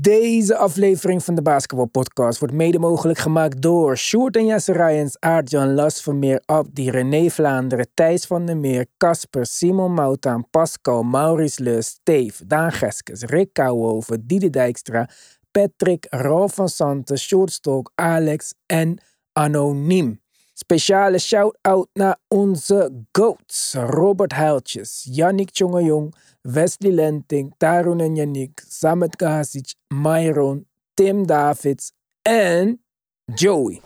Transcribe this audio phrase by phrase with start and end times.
[0.00, 5.18] Deze aflevering van de Basketball Podcast wordt mede mogelijk gemaakt door Sjoerd en Jesse Rijens,
[5.18, 11.62] Aart-Jan Las Vermeer, Abdi, René Vlaanderen, Thijs van der Meer, Casper, Simon Moutaan, Pascal, Maurice
[11.62, 15.08] Leus, Steve, Daan Geskes, Rick Kouwhoven, Diede Dijkstra,
[15.50, 17.60] Patrick, Rolf van Santen, Sjoerd
[17.94, 18.98] Alex en
[19.32, 20.20] Anoniem.
[20.64, 23.74] Speciale shout-out naar onze GOATs.
[23.74, 32.82] Robert Huiltjes, Yannick Tjongejong, Wesley Lenting, Tarun en Yannick, Samet Gasic, Myron, Tim Davids en
[33.34, 33.80] Joey.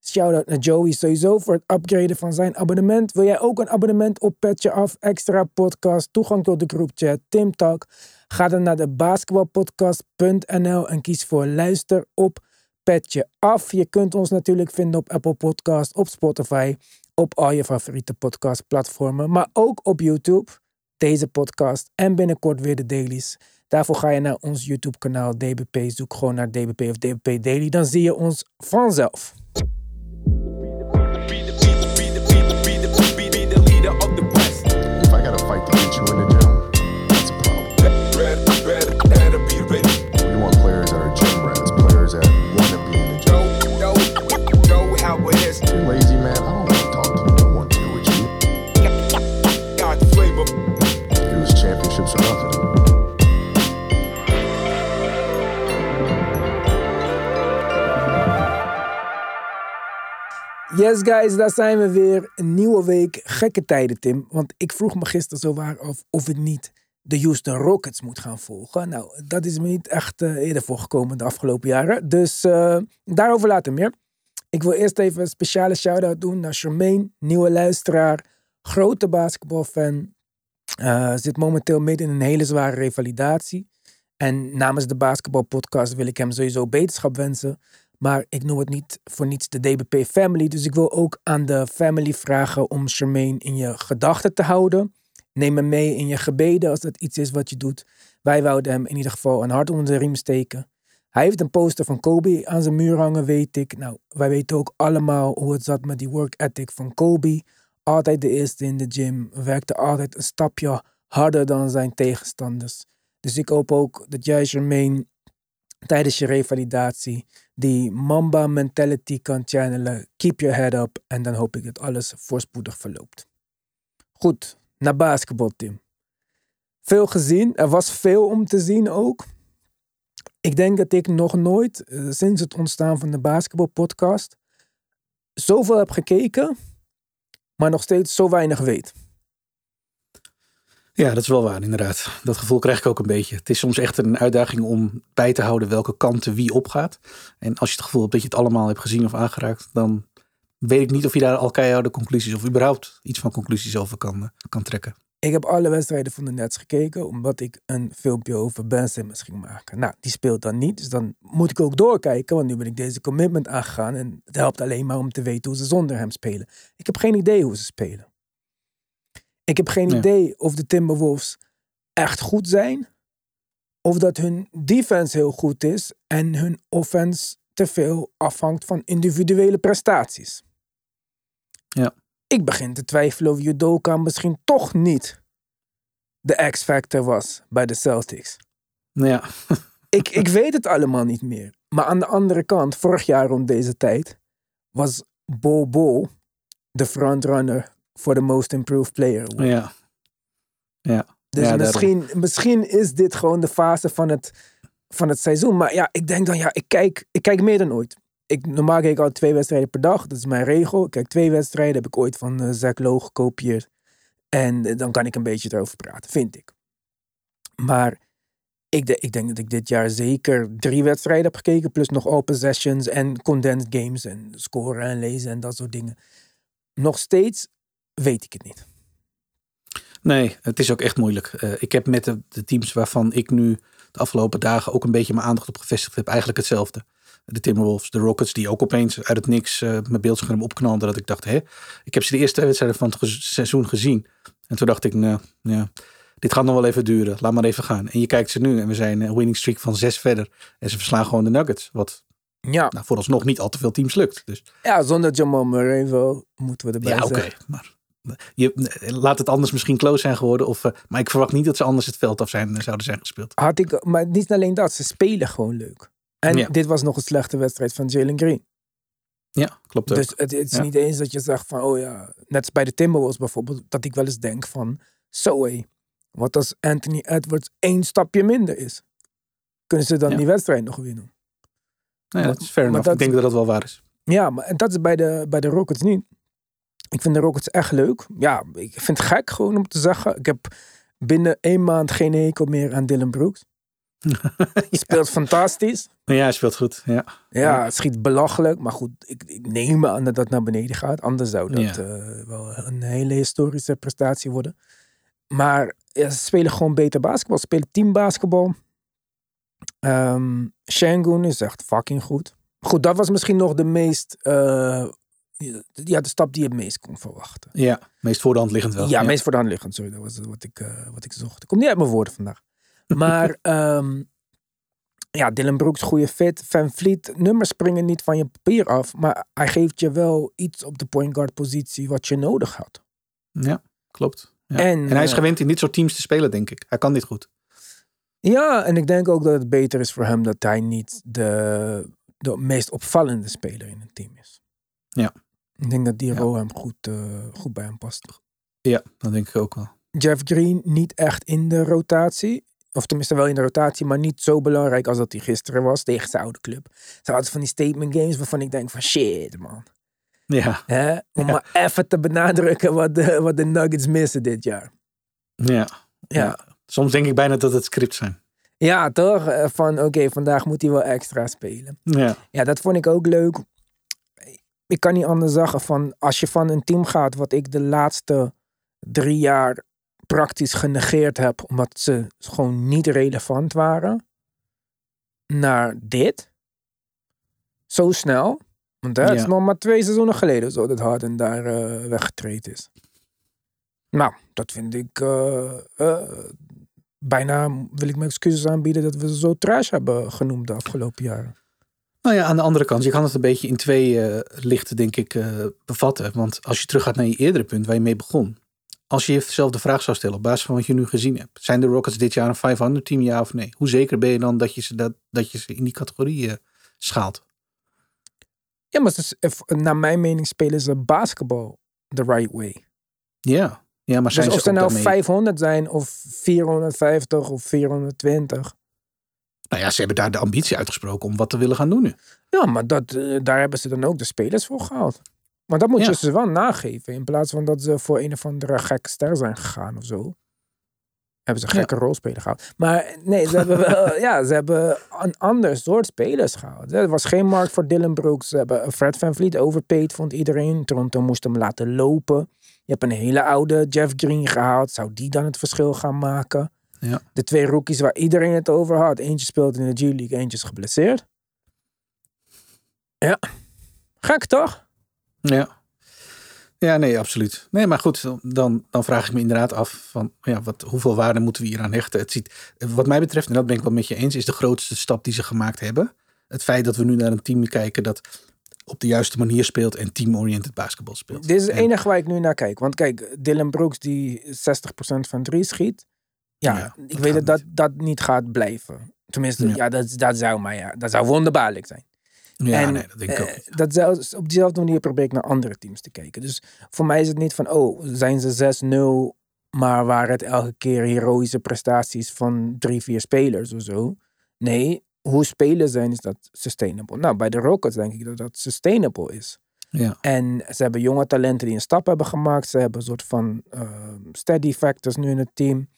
[0.00, 3.12] Shout-out naar Joey sowieso voor het upgraden van zijn abonnement.
[3.12, 7.56] Wil jij ook een abonnement op Petje Af, extra podcast, toegang tot de groepchat, Tim
[7.56, 7.86] Talk?
[8.28, 12.46] Ga dan naar de basketbalpodcast.nl en kies voor luister op
[12.88, 13.72] Petje Af.
[13.72, 16.76] Je kunt ons natuurlijk vinden op Apple Podcast, op Spotify,
[17.14, 20.50] op al je favoriete podcastplatformen, maar ook op YouTube
[20.96, 23.38] deze podcast en binnenkort weer de dailies.
[23.66, 25.90] Daarvoor ga je naar ons YouTube kanaal DBP.
[25.90, 27.68] Zoek gewoon naar DBP of DBP Daily.
[27.68, 29.34] Dan zie je ons vanzelf.
[60.88, 62.32] Yes guys, daar zijn we weer.
[62.36, 63.20] Een nieuwe week.
[63.24, 64.26] Gekke tijden Tim.
[64.30, 66.72] Want ik vroeg me gisteren zo waar af of ik niet
[67.02, 68.88] de Houston Rockets moet gaan volgen.
[68.88, 72.08] Nou, dat is me niet echt eh, eerder voorgekomen de afgelopen jaren.
[72.08, 73.92] Dus eh, daarover later meer.
[74.50, 78.24] Ik wil eerst even een speciale shout-out doen naar Charmaine, nieuwe luisteraar,
[78.62, 80.14] grote basketbalfan.
[80.74, 83.68] Eh, zit momenteel midden in een hele zware revalidatie.
[84.16, 87.58] En namens de basketbalpodcast wil ik hem sowieso beterschap wensen.
[87.98, 90.48] Maar ik noem het niet voor niets de DBP Family.
[90.48, 94.94] Dus ik wil ook aan de family vragen om Charmaine in je gedachten te houden.
[95.32, 97.86] Neem hem mee in je gebeden als dat iets is wat je doet.
[98.22, 100.70] Wij wouden hem in ieder geval een hart onder de riem steken.
[101.08, 103.78] Hij heeft een poster van Kobe aan zijn muur hangen, weet ik.
[103.78, 107.42] Nou, wij weten ook allemaal hoe het zat met die work ethic van Kobe.
[107.82, 109.30] Altijd de eerste in de gym.
[109.32, 112.84] Werkte altijd een stapje harder dan zijn tegenstanders.
[113.20, 115.06] Dus ik hoop ook dat jij, Jermaine,
[115.86, 117.26] tijdens je revalidatie
[117.58, 120.06] die Mamba mentality kan channelen.
[120.16, 120.98] Keep your head up.
[121.06, 123.26] En dan hoop ik dat alles voorspoedig verloopt.
[124.12, 125.80] Goed, naar basketbal, Tim.
[126.80, 127.56] Veel gezien.
[127.56, 129.24] Er was veel om te zien ook.
[130.40, 134.36] Ik denk dat ik nog nooit, eh, sinds het ontstaan van de basketbalpodcast,
[135.34, 136.56] zoveel heb gekeken,
[137.54, 138.92] maar nog steeds zo weinig weet.
[140.98, 142.20] Ja, dat is wel waar, inderdaad.
[142.22, 143.36] Dat gevoel krijg ik ook een beetje.
[143.36, 146.98] Het is soms echt een uitdaging om bij te houden welke kanten wie opgaat.
[147.38, 150.06] En als je het gevoel hebt dat je het allemaal hebt gezien of aangeraakt, dan
[150.58, 153.96] weet ik niet of je daar al keiharde conclusies of überhaupt iets van conclusies over
[153.96, 154.94] kan, eh, kan trekken.
[155.18, 159.22] Ik heb alle wedstrijden van de Nets gekeken, omdat ik een filmpje over Ben Simmons
[159.22, 159.78] ging maken.
[159.78, 162.76] Nou, die speelt dan niet, dus dan moet ik ook doorkijken, want nu ben ik
[162.76, 163.94] deze commitment aangegaan.
[163.94, 166.48] En het helpt alleen maar om te weten hoe ze zonder hem spelen.
[166.76, 168.06] Ik heb geen idee hoe ze spelen.
[169.48, 171.38] Ik heb geen idee of de Timberwolves
[171.92, 172.88] echt goed zijn,
[173.80, 179.58] of dat hun defense heel goed is en hun offense te veel afhangt van individuele
[179.58, 180.42] prestaties.
[181.68, 181.94] Ja.
[182.26, 185.22] Ik begin te twijfelen of Judoka misschien toch niet
[186.20, 188.36] de X-factor was bij de Celtics.
[188.92, 189.24] Nou ja,
[189.88, 191.54] Ik, ik weet het allemaal niet meer.
[191.68, 194.18] Maar aan de andere kant, vorig jaar rond deze tijd,
[194.70, 196.08] was Bol Bol
[196.70, 199.26] de frontrunner voor de Most Improved Player.
[199.28, 199.48] Award.
[199.48, 199.72] ja.
[200.80, 201.06] Ja.
[201.28, 201.58] Dus ja, daarom.
[201.58, 204.32] misschien, misschien is dit gewoon de fase van het,
[204.88, 205.56] van het seizoen.
[205.56, 207.96] Maar ja, ik denk dan, ja, ik kijk, ik kijk meer dan ooit.
[208.26, 210.06] Ik, normaal kijk ik al twee wedstrijden per dag.
[210.06, 210.84] Dat is mijn regel.
[210.84, 213.68] Ik kijk twee wedstrijden, heb ik ooit van uh, Zach Lowe gekopieerd.
[214.28, 216.52] En eh, dan kan ik een beetje erover praten, vind ik.
[217.62, 218.00] Maar
[218.68, 221.72] ik, de- ik denk dat ik dit jaar zeker drie wedstrijden heb gekeken.
[221.72, 224.04] Plus nog all possessions en condensed games.
[224.04, 225.96] En scoren en lezen en dat soort dingen.
[226.74, 227.48] Nog steeds
[228.02, 228.66] weet ik het niet.
[230.02, 231.26] Nee, het is ook echt moeilijk.
[231.26, 233.58] Eh, ik heb met de, de teams waarvan ik nu
[233.90, 236.84] de afgelopen dagen ook een beetje mijn aandacht op gevestigd heb, eigenlijk hetzelfde.
[237.24, 240.88] De Timberwolves, de Rockets, die ook opeens uit het niks eh, mijn beeldscherm opknalden.
[240.88, 241.40] Dat ik dacht, hè,
[241.84, 244.06] ik heb ze de eerste wedstrijden van het seizoen gezien.
[244.46, 245.70] En toen dacht ik, nou, ja,
[246.18, 247.16] dit gaat nog wel even duren.
[247.20, 247.88] Laat maar even gaan.
[247.88, 250.28] En je kijkt ze nu en we zijn een winning streak van zes verder.
[250.58, 251.70] En ze verslaan gewoon de Nuggets.
[251.72, 252.04] Wat
[252.40, 254.22] Ja, nou, vooralsnog niet al te veel teams lukt.
[254.24, 257.28] Dus ja zonder Jamal Murray wel, moeten we erbij ja, oké.
[257.46, 257.76] Maar
[258.34, 258.52] Je,
[258.86, 260.46] laat het anders misschien close zijn geworden.
[260.46, 262.98] Of, eh, maar ik verwacht niet dat ze anders het veld af zijn, zouden zijn
[262.98, 263.32] gespeeld.
[263.34, 265.90] Had ik, maar niet alleen dat, ze spelen gewoon leuk.
[266.18, 266.48] En Ja.
[266.48, 268.46] dit was nog een slechte wedstrijd van Jalen Green.
[269.30, 269.96] Ja, klopt ook.
[269.96, 270.62] Dus het, het is Ja.
[270.62, 273.84] niet eens dat je zegt van, oh ja, net als bij de Timberwolves bijvoorbeeld, dat
[273.84, 275.62] ik wel eens denk van, zo hé,
[276.10, 278.82] wat als Anthony Edwards één stapje minder is?
[279.66, 280.16] Kunnen ze dan Ja.
[280.16, 281.12] die wedstrijd nog winnen?
[282.08, 282.84] Nou ja, dat is fair maar enough.
[282.84, 283.82] dat- Ik denk dat dat wel waar is.
[284.04, 286.02] Ja, maar en dat is bij de, bij de Rockets niet.
[286.88, 288.06] Ik vind de Rockets echt leuk.
[288.18, 290.16] Ja, ik vind het gek gewoon om te zeggen.
[290.16, 290.46] Ik heb
[290.98, 293.44] binnen één maand geen hekel meer aan Dylan Brooks.
[294.52, 295.88] Hij speelt fantastisch.
[296.04, 296.82] Ja, hij speelt goed.
[296.84, 297.04] Ja.
[297.30, 298.58] Ja, het schiet belachelijk.
[298.58, 301.00] Maar goed, ik, ik neem aan dat dat naar beneden gaat.
[301.00, 301.82] Anders zou dat Ja.
[301.82, 304.56] eh, wel een hele historische prestatie worden.
[305.26, 307.36] Maar ja, ze spelen gewoon beter basketbal.
[307.38, 308.54] Ze spelen teambasketbal.
[309.80, 312.36] Ehm Shangun is echt fucking goed.
[312.60, 314.16] Goed, dat was misschien nog de meest...
[314.22, 314.88] eh,
[315.72, 317.50] ja, de stap die je het meest kon verwachten.
[317.54, 318.88] ja, meest voor de hand liggend wel.
[318.88, 319.74] Ja, meest voor de hand liggend.
[319.74, 321.42] Sorry, dat was wat ik, eh, wat ik zocht.
[321.42, 322.40] Ik kom niet uit mijn woorden vandaag.
[322.86, 324.02] Maar ehm,
[325.10, 326.42] ja, Dylan Brooks, goede fit.
[326.46, 328.94] Van Vliet, nummers springen niet van je papier af.
[328.94, 332.82] Maar hij geeft je wel iets op de point guard positie wat je nodig had.
[333.30, 334.34] Ja, klopt.
[334.46, 334.56] Ja.
[334.56, 336.64] En, En, hij is eh, gewend in dit soort teams te spelen, denk ik.
[336.68, 337.28] Hij kan dit goed.
[338.20, 341.90] Ja, en ik denk ook dat het beter is voor hem dat hij niet de,
[342.18, 344.40] de meest opvallende speler in het team is.
[344.88, 345.12] Ja.
[345.58, 346.18] Ik denk dat die Ja.
[346.18, 348.20] rol hem goed, eh, goed bij hem past.
[348.60, 349.68] Ja, dat denk ik ook wel.
[349.90, 352.44] Jeff Green niet echt in de rotatie.
[352.72, 355.82] Of tenminste wel in de rotatie, maar niet zo belangrijk als dat hij gisteren was
[355.82, 356.66] tegen zijn oude club.
[357.02, 359.62] Ze hadden van die statement games waarvan ik denk van shit man.
[360.26, 360.92] Ja, Hè?
[360.92, 361.24] Om Ja.
[361.24, 364.72] maar even te benadrukken wat de, wat de Nuggets missen dit jaar.
[365.34, 365.54] ja.
[365.54, 365.68] Ja,
[366.08, 366.24] ja.
[366.24, 366.38] Ja.
[366.66, 368.22] Soms denk ik bijna dat het script zijn.
[368.92, 369.26] toch?
[369.26, 371.78] Eh, Van oké, vandaag moet hij wel extra spelen.
[371.82, 373.38] Ja, Ja, dat vond ik ook leuk.
[374.68, 377.60] Ik kan niet anders zeggen van als je van een team gaat wat ik de
[377.60, 378.32] laatste
[378.78, 379.62] drie jaar
[380.06, 384.06] praktisch genegeerd heb omdat ze gewoon niet relevant waren,
[385.26, 386.30] naar dit.
[387.66, 388.40] Zo snel.
[388.78, 392.48] Want hè, het is nog maar twee seizoenen geleden zo dat Harden daar eh weggetraind
[392.48, 392.70] is.
[393.90, 396.24] Nou, dat vind ik eh, eh,
[396.98, 401.04] bijna, wil ik mijn excuses aanbieden dat we ze zo trash hebben genoemd de afgelopen
[401.04, 401.36] jaren.
[402.02, 404.76] Nou ja, aan de andere kant, je kan het een beetje in twee eh, lichten,
[404.76, 406.12] denk ik, eh, bevatten.
[406.14, 408.38] Want als je teruggaat naar je eerdere punt waar je mee begon.
[408.86, 411.38] Als je jezelf de vraag zou stellen op basis van wat je nu gezien hebt.
[411.42, 413.48] Zijn de Rockets dit jaar een 500 team, ja of nee?
[413.56, 416.28] Hoe zeker ben je dan dat je ze, dat, dat je ze in die categorie
[416.30, 416.34] eh,
[416.78, 417.26] schaalt?
[418.68, 421.58] Ja, maar ze, if- naar mijn mening spelen ze basketbal
[421.88, 422.64] the right way.
[423.20, 427.28] Ja, ja maar zijn Dus of ze ze ook nou daarmee- 500 zijn of 450
[427.30, 428.54] of 420.
[429.48, 431.94] Nou ja, ze hebben daar de ambitie uitgesproken om wat te willen gaan doen nu.
[432.28, 435.00] Ja, maar dat, eh, daar hebben ze dan ook de spelers voor gehaald.
[435.46, 435.86] Maar dat moet Ja.
[435.90, 436.92] je ze wel nageven.
[436.94, 440.14] In plaats van dat ze voor een of andere gekke ster zijn gegaan of zo.
[441.22, 441.66] Hebben ze een Ja.
[441.68, 442.42] gekke rolspeler gehaald.
[442.56, 446.72] Maar nee, ze hebben wel, ja, ze hebben een ander soort spelers gehaald.
[446.72, 448.28] Er was geen markt voor Dylan Brooks.
[448.28, 450.64] Ze hebben Fred Van Vliet overpaid, vond iedereen.
[450.64, 452.28] Toronto moest hem laten lopen.
[452.40, 454.70] Je hebt een hele oude Jeff Green gehaald.
[454.70, 456.50] Zou die dan het verschil gaan maken?
[456.80, 457.00] Ja.
[457.12, 458.98] De twee rookies waar iedereen het over had.
[458.98, 461.06] Eentje speelt in de G-League, eentje is geblesseerd.
[462.98, 463.18] Ja.
[464.00, 464.66] Gek toch?
[465.20, 465.56] Ja.
[466.58, 467.48] Ja, nee, absoluut.
[467.50, 471.20] Nee, maar goed, dan, dan vraag ik me inderdaad af van ja, wat, hoeveel waarde
[471.20, 472.00] moeten we hier aan hechten?
[472.00, 474.32] Het ziet, wat mij betreft, en dat ben ik wel met je eens, is de
[474.32, 475.92] grootste stap die ze gemaakt hebben.
[476.28, 478.00] Het feit dat we nu naar een team kijken dat
[478.64, 481.26] op de juiste manier speelt en team-oriented basketbal speelt.
[481.28, 482.58] Dit is het En- enige waar ik nu naar kijk.
[482.58, 485.86] Want kijk, Dylan Brooks die 60% van drie schiet.
[486.38, 488.94] Ja, Ja, ik weet dat, dat dat niet gaat blijven.
[489.06, 489.68] Tenminste, ja, Ja.
[489.68, 491.84] dat, dat zou maar ja, dat zou wonderbaarlijk zijn.
[492.36, 495.22] Ja, en, nee, dat denk ik ook eh, dat op diezelfde manier probeer ik naar
[495.22, 496.20] andere teams te kijken.
[496.20, 499.16] Dus voor mij is het niet van, oh, zijn ze 6-0,
[499.50, 503.96] maar waren het elke keer heroïsche prestaties van drie, vier spelers of zo.
[504.36, 506.96] Nee, hoe spelen zijn is dat sustainable.
[506.96, 509.38] Nou, bij de Rockets denk ik dat dat sustainable is.
[509.70, 509.96] Ja.
[510.00, 512.48] En ze hebben jonge talenten die een stap hebben gemaakt.
[512.48, 515.68] Ze hebben een soort van eh, steady factors nu in het team.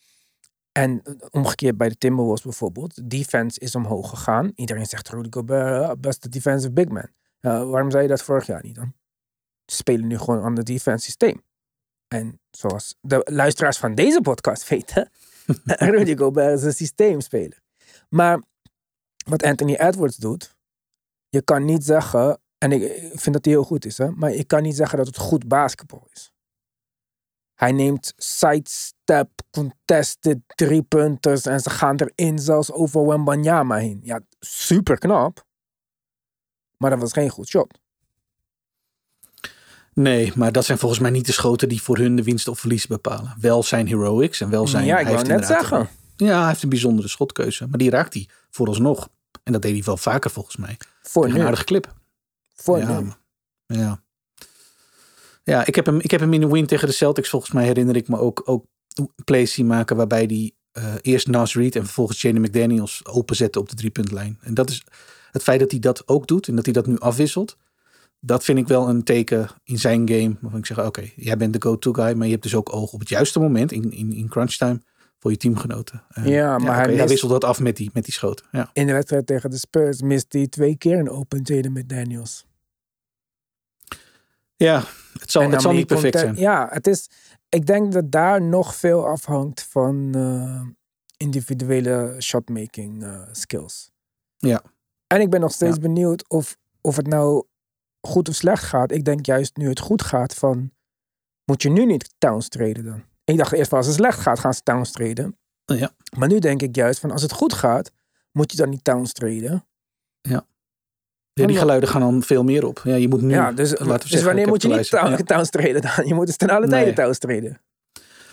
[0.73, 2.95] En eh, omgekeerd bij de Timberwolves bijvoorbeeld.
[2.95, 4.53] De defense is omhoog gegaan.
[4.55, 7.09] Iedereen zegt Rudy Gobert, eh, beste defensive big man.
[7.41, 8.93] Waarom zei je dat vorig jaar niet dan?
[9.65, 11.43] Ze spelen nu gewoon een ander defense systeem.
[12.09, 15.11] En zoals de luisteraars van deze podcast weten,
[15.95, 17.61] Rudy Gobert is een systeemspeler.
[18.09, 18.43] Maar
[19.27, 20.57] wat Anthony Edwards doet,
[21.29, 22.83] je kan niet zeggen, en ik
[23.15, 25.49] vind dat hij heel goed is, hè, maar ik kan niet zeggen dat het goed
[25.49, 26.33] basketbal is.
[27.61, 34.01] Hij neemt sidestep, contested, drie punters en ze gaan erin zelfs over Wembanyama heen.
[34.03, 35.45] Ja, super knap.
[36.77, 37.79] Maar dat was geen goed shot.
[39.93, 42.59] Nee, maar dat zijn volgens mij niet de schoten die voor hun de winst of
[42.59, 43.35] verlies bepalen.
[43.41, 44.85] Wel zijn heroics en wel zijn...
[44.85, 45.89] ja, ik hij wou heeft net zeggen.
[46.17, 47.67] Ja, hij heeft een bijzondere schotkeuze.
[47.67, 49.09] Maar die raakt hij vooralsnog.
[49.43, 50.77] En dat deed hij wel vaker volgens mij.
[51.03, 51.35] Voor nu.
[51.35, 51.95] een aardige clip.
[52.55, 53.13] Voor ja, nu.
[53.67, 54.03] ja.
[55.51, 57.29] Ja, ik heb, hem, ik heb hem in de win tegen de Celtics.
[57.29, 58.65] Volgens mij herinner ik me ook, ook
[59.25, 63.69] plays zien maken waarbij hij eh, eerst Nas Reed en vervolgens Jenny McDaniels openzette op
[63.69, 64.39] de driepuntlijn.
[64.41, 64.85] En dat is
[65.31, 67.57] het feit dat hij dat ook doet en dat hij dat nu afwisselt.
[68.21, 70.37] Dat vind ik wel een teken in zijn game.
[70.41, 72.13] Waarvan ik zeg, oké, jij bent de go-to guy.
[72.13, 74.83] Maar je hebt dus ook oog op het juiste moment in, in, in crunch time
[75.19, 76.03] voor je teamgenoten.
[76.25, 78.47] Ja, maar hij mist- wisselt dat af met die, met die schoten.
[78.53, 78.71] Ja.
[78.73, 82.45] In de wedstrijd tegen de Spurs mist hij twee keer een open Jaden met Daniels.
[84.67, 84.85] Ja,
[85.19, 86.37] het zal, het niet perfect content- zijn.
[86.37, 87.09] Ja, het is.
[87.49, 90.63] Ik denk dat daar nog veel afhangt van eh,
[91.17, 93.91] individuele shotmaking eh, skills.
[94.37, 94.63] Ja.
[95.07, 95.81] En ik ben nog steeds Ja.
[95.83, 97.47] benieuwd of, of het nou
[98.01, 98.93] goed of slecht gaat.
[98.93, 100.73] Ik denk juist nu het goed gaat van.
[101.45, 103.05] Moet je nu niet Towns treden dan?
[103.25, 105.39] Ik dacht eerst van als het slecht gaat, gaan ze Towns treden.
[105.65, 105.95] Ja.
[106.19, 107.91] Maar nu denk ik juist van als het goed gaat,
[108.33, 109.67] moet je dan niet Towns treden.
[110.21, 110.47] Ja,
[111.47, 112.81] die geluiden gaan dan veel meer op.
[112.85, 115.51] Ja, je moet nu, ja, dus, laten we dus zeggen, wanneer moet je niet Towns
[115.51, 116.07] treden dan?
[116.07, 117.15] Je moet dus ten alle tijde Nee.
[117.15, 117.61] Treden.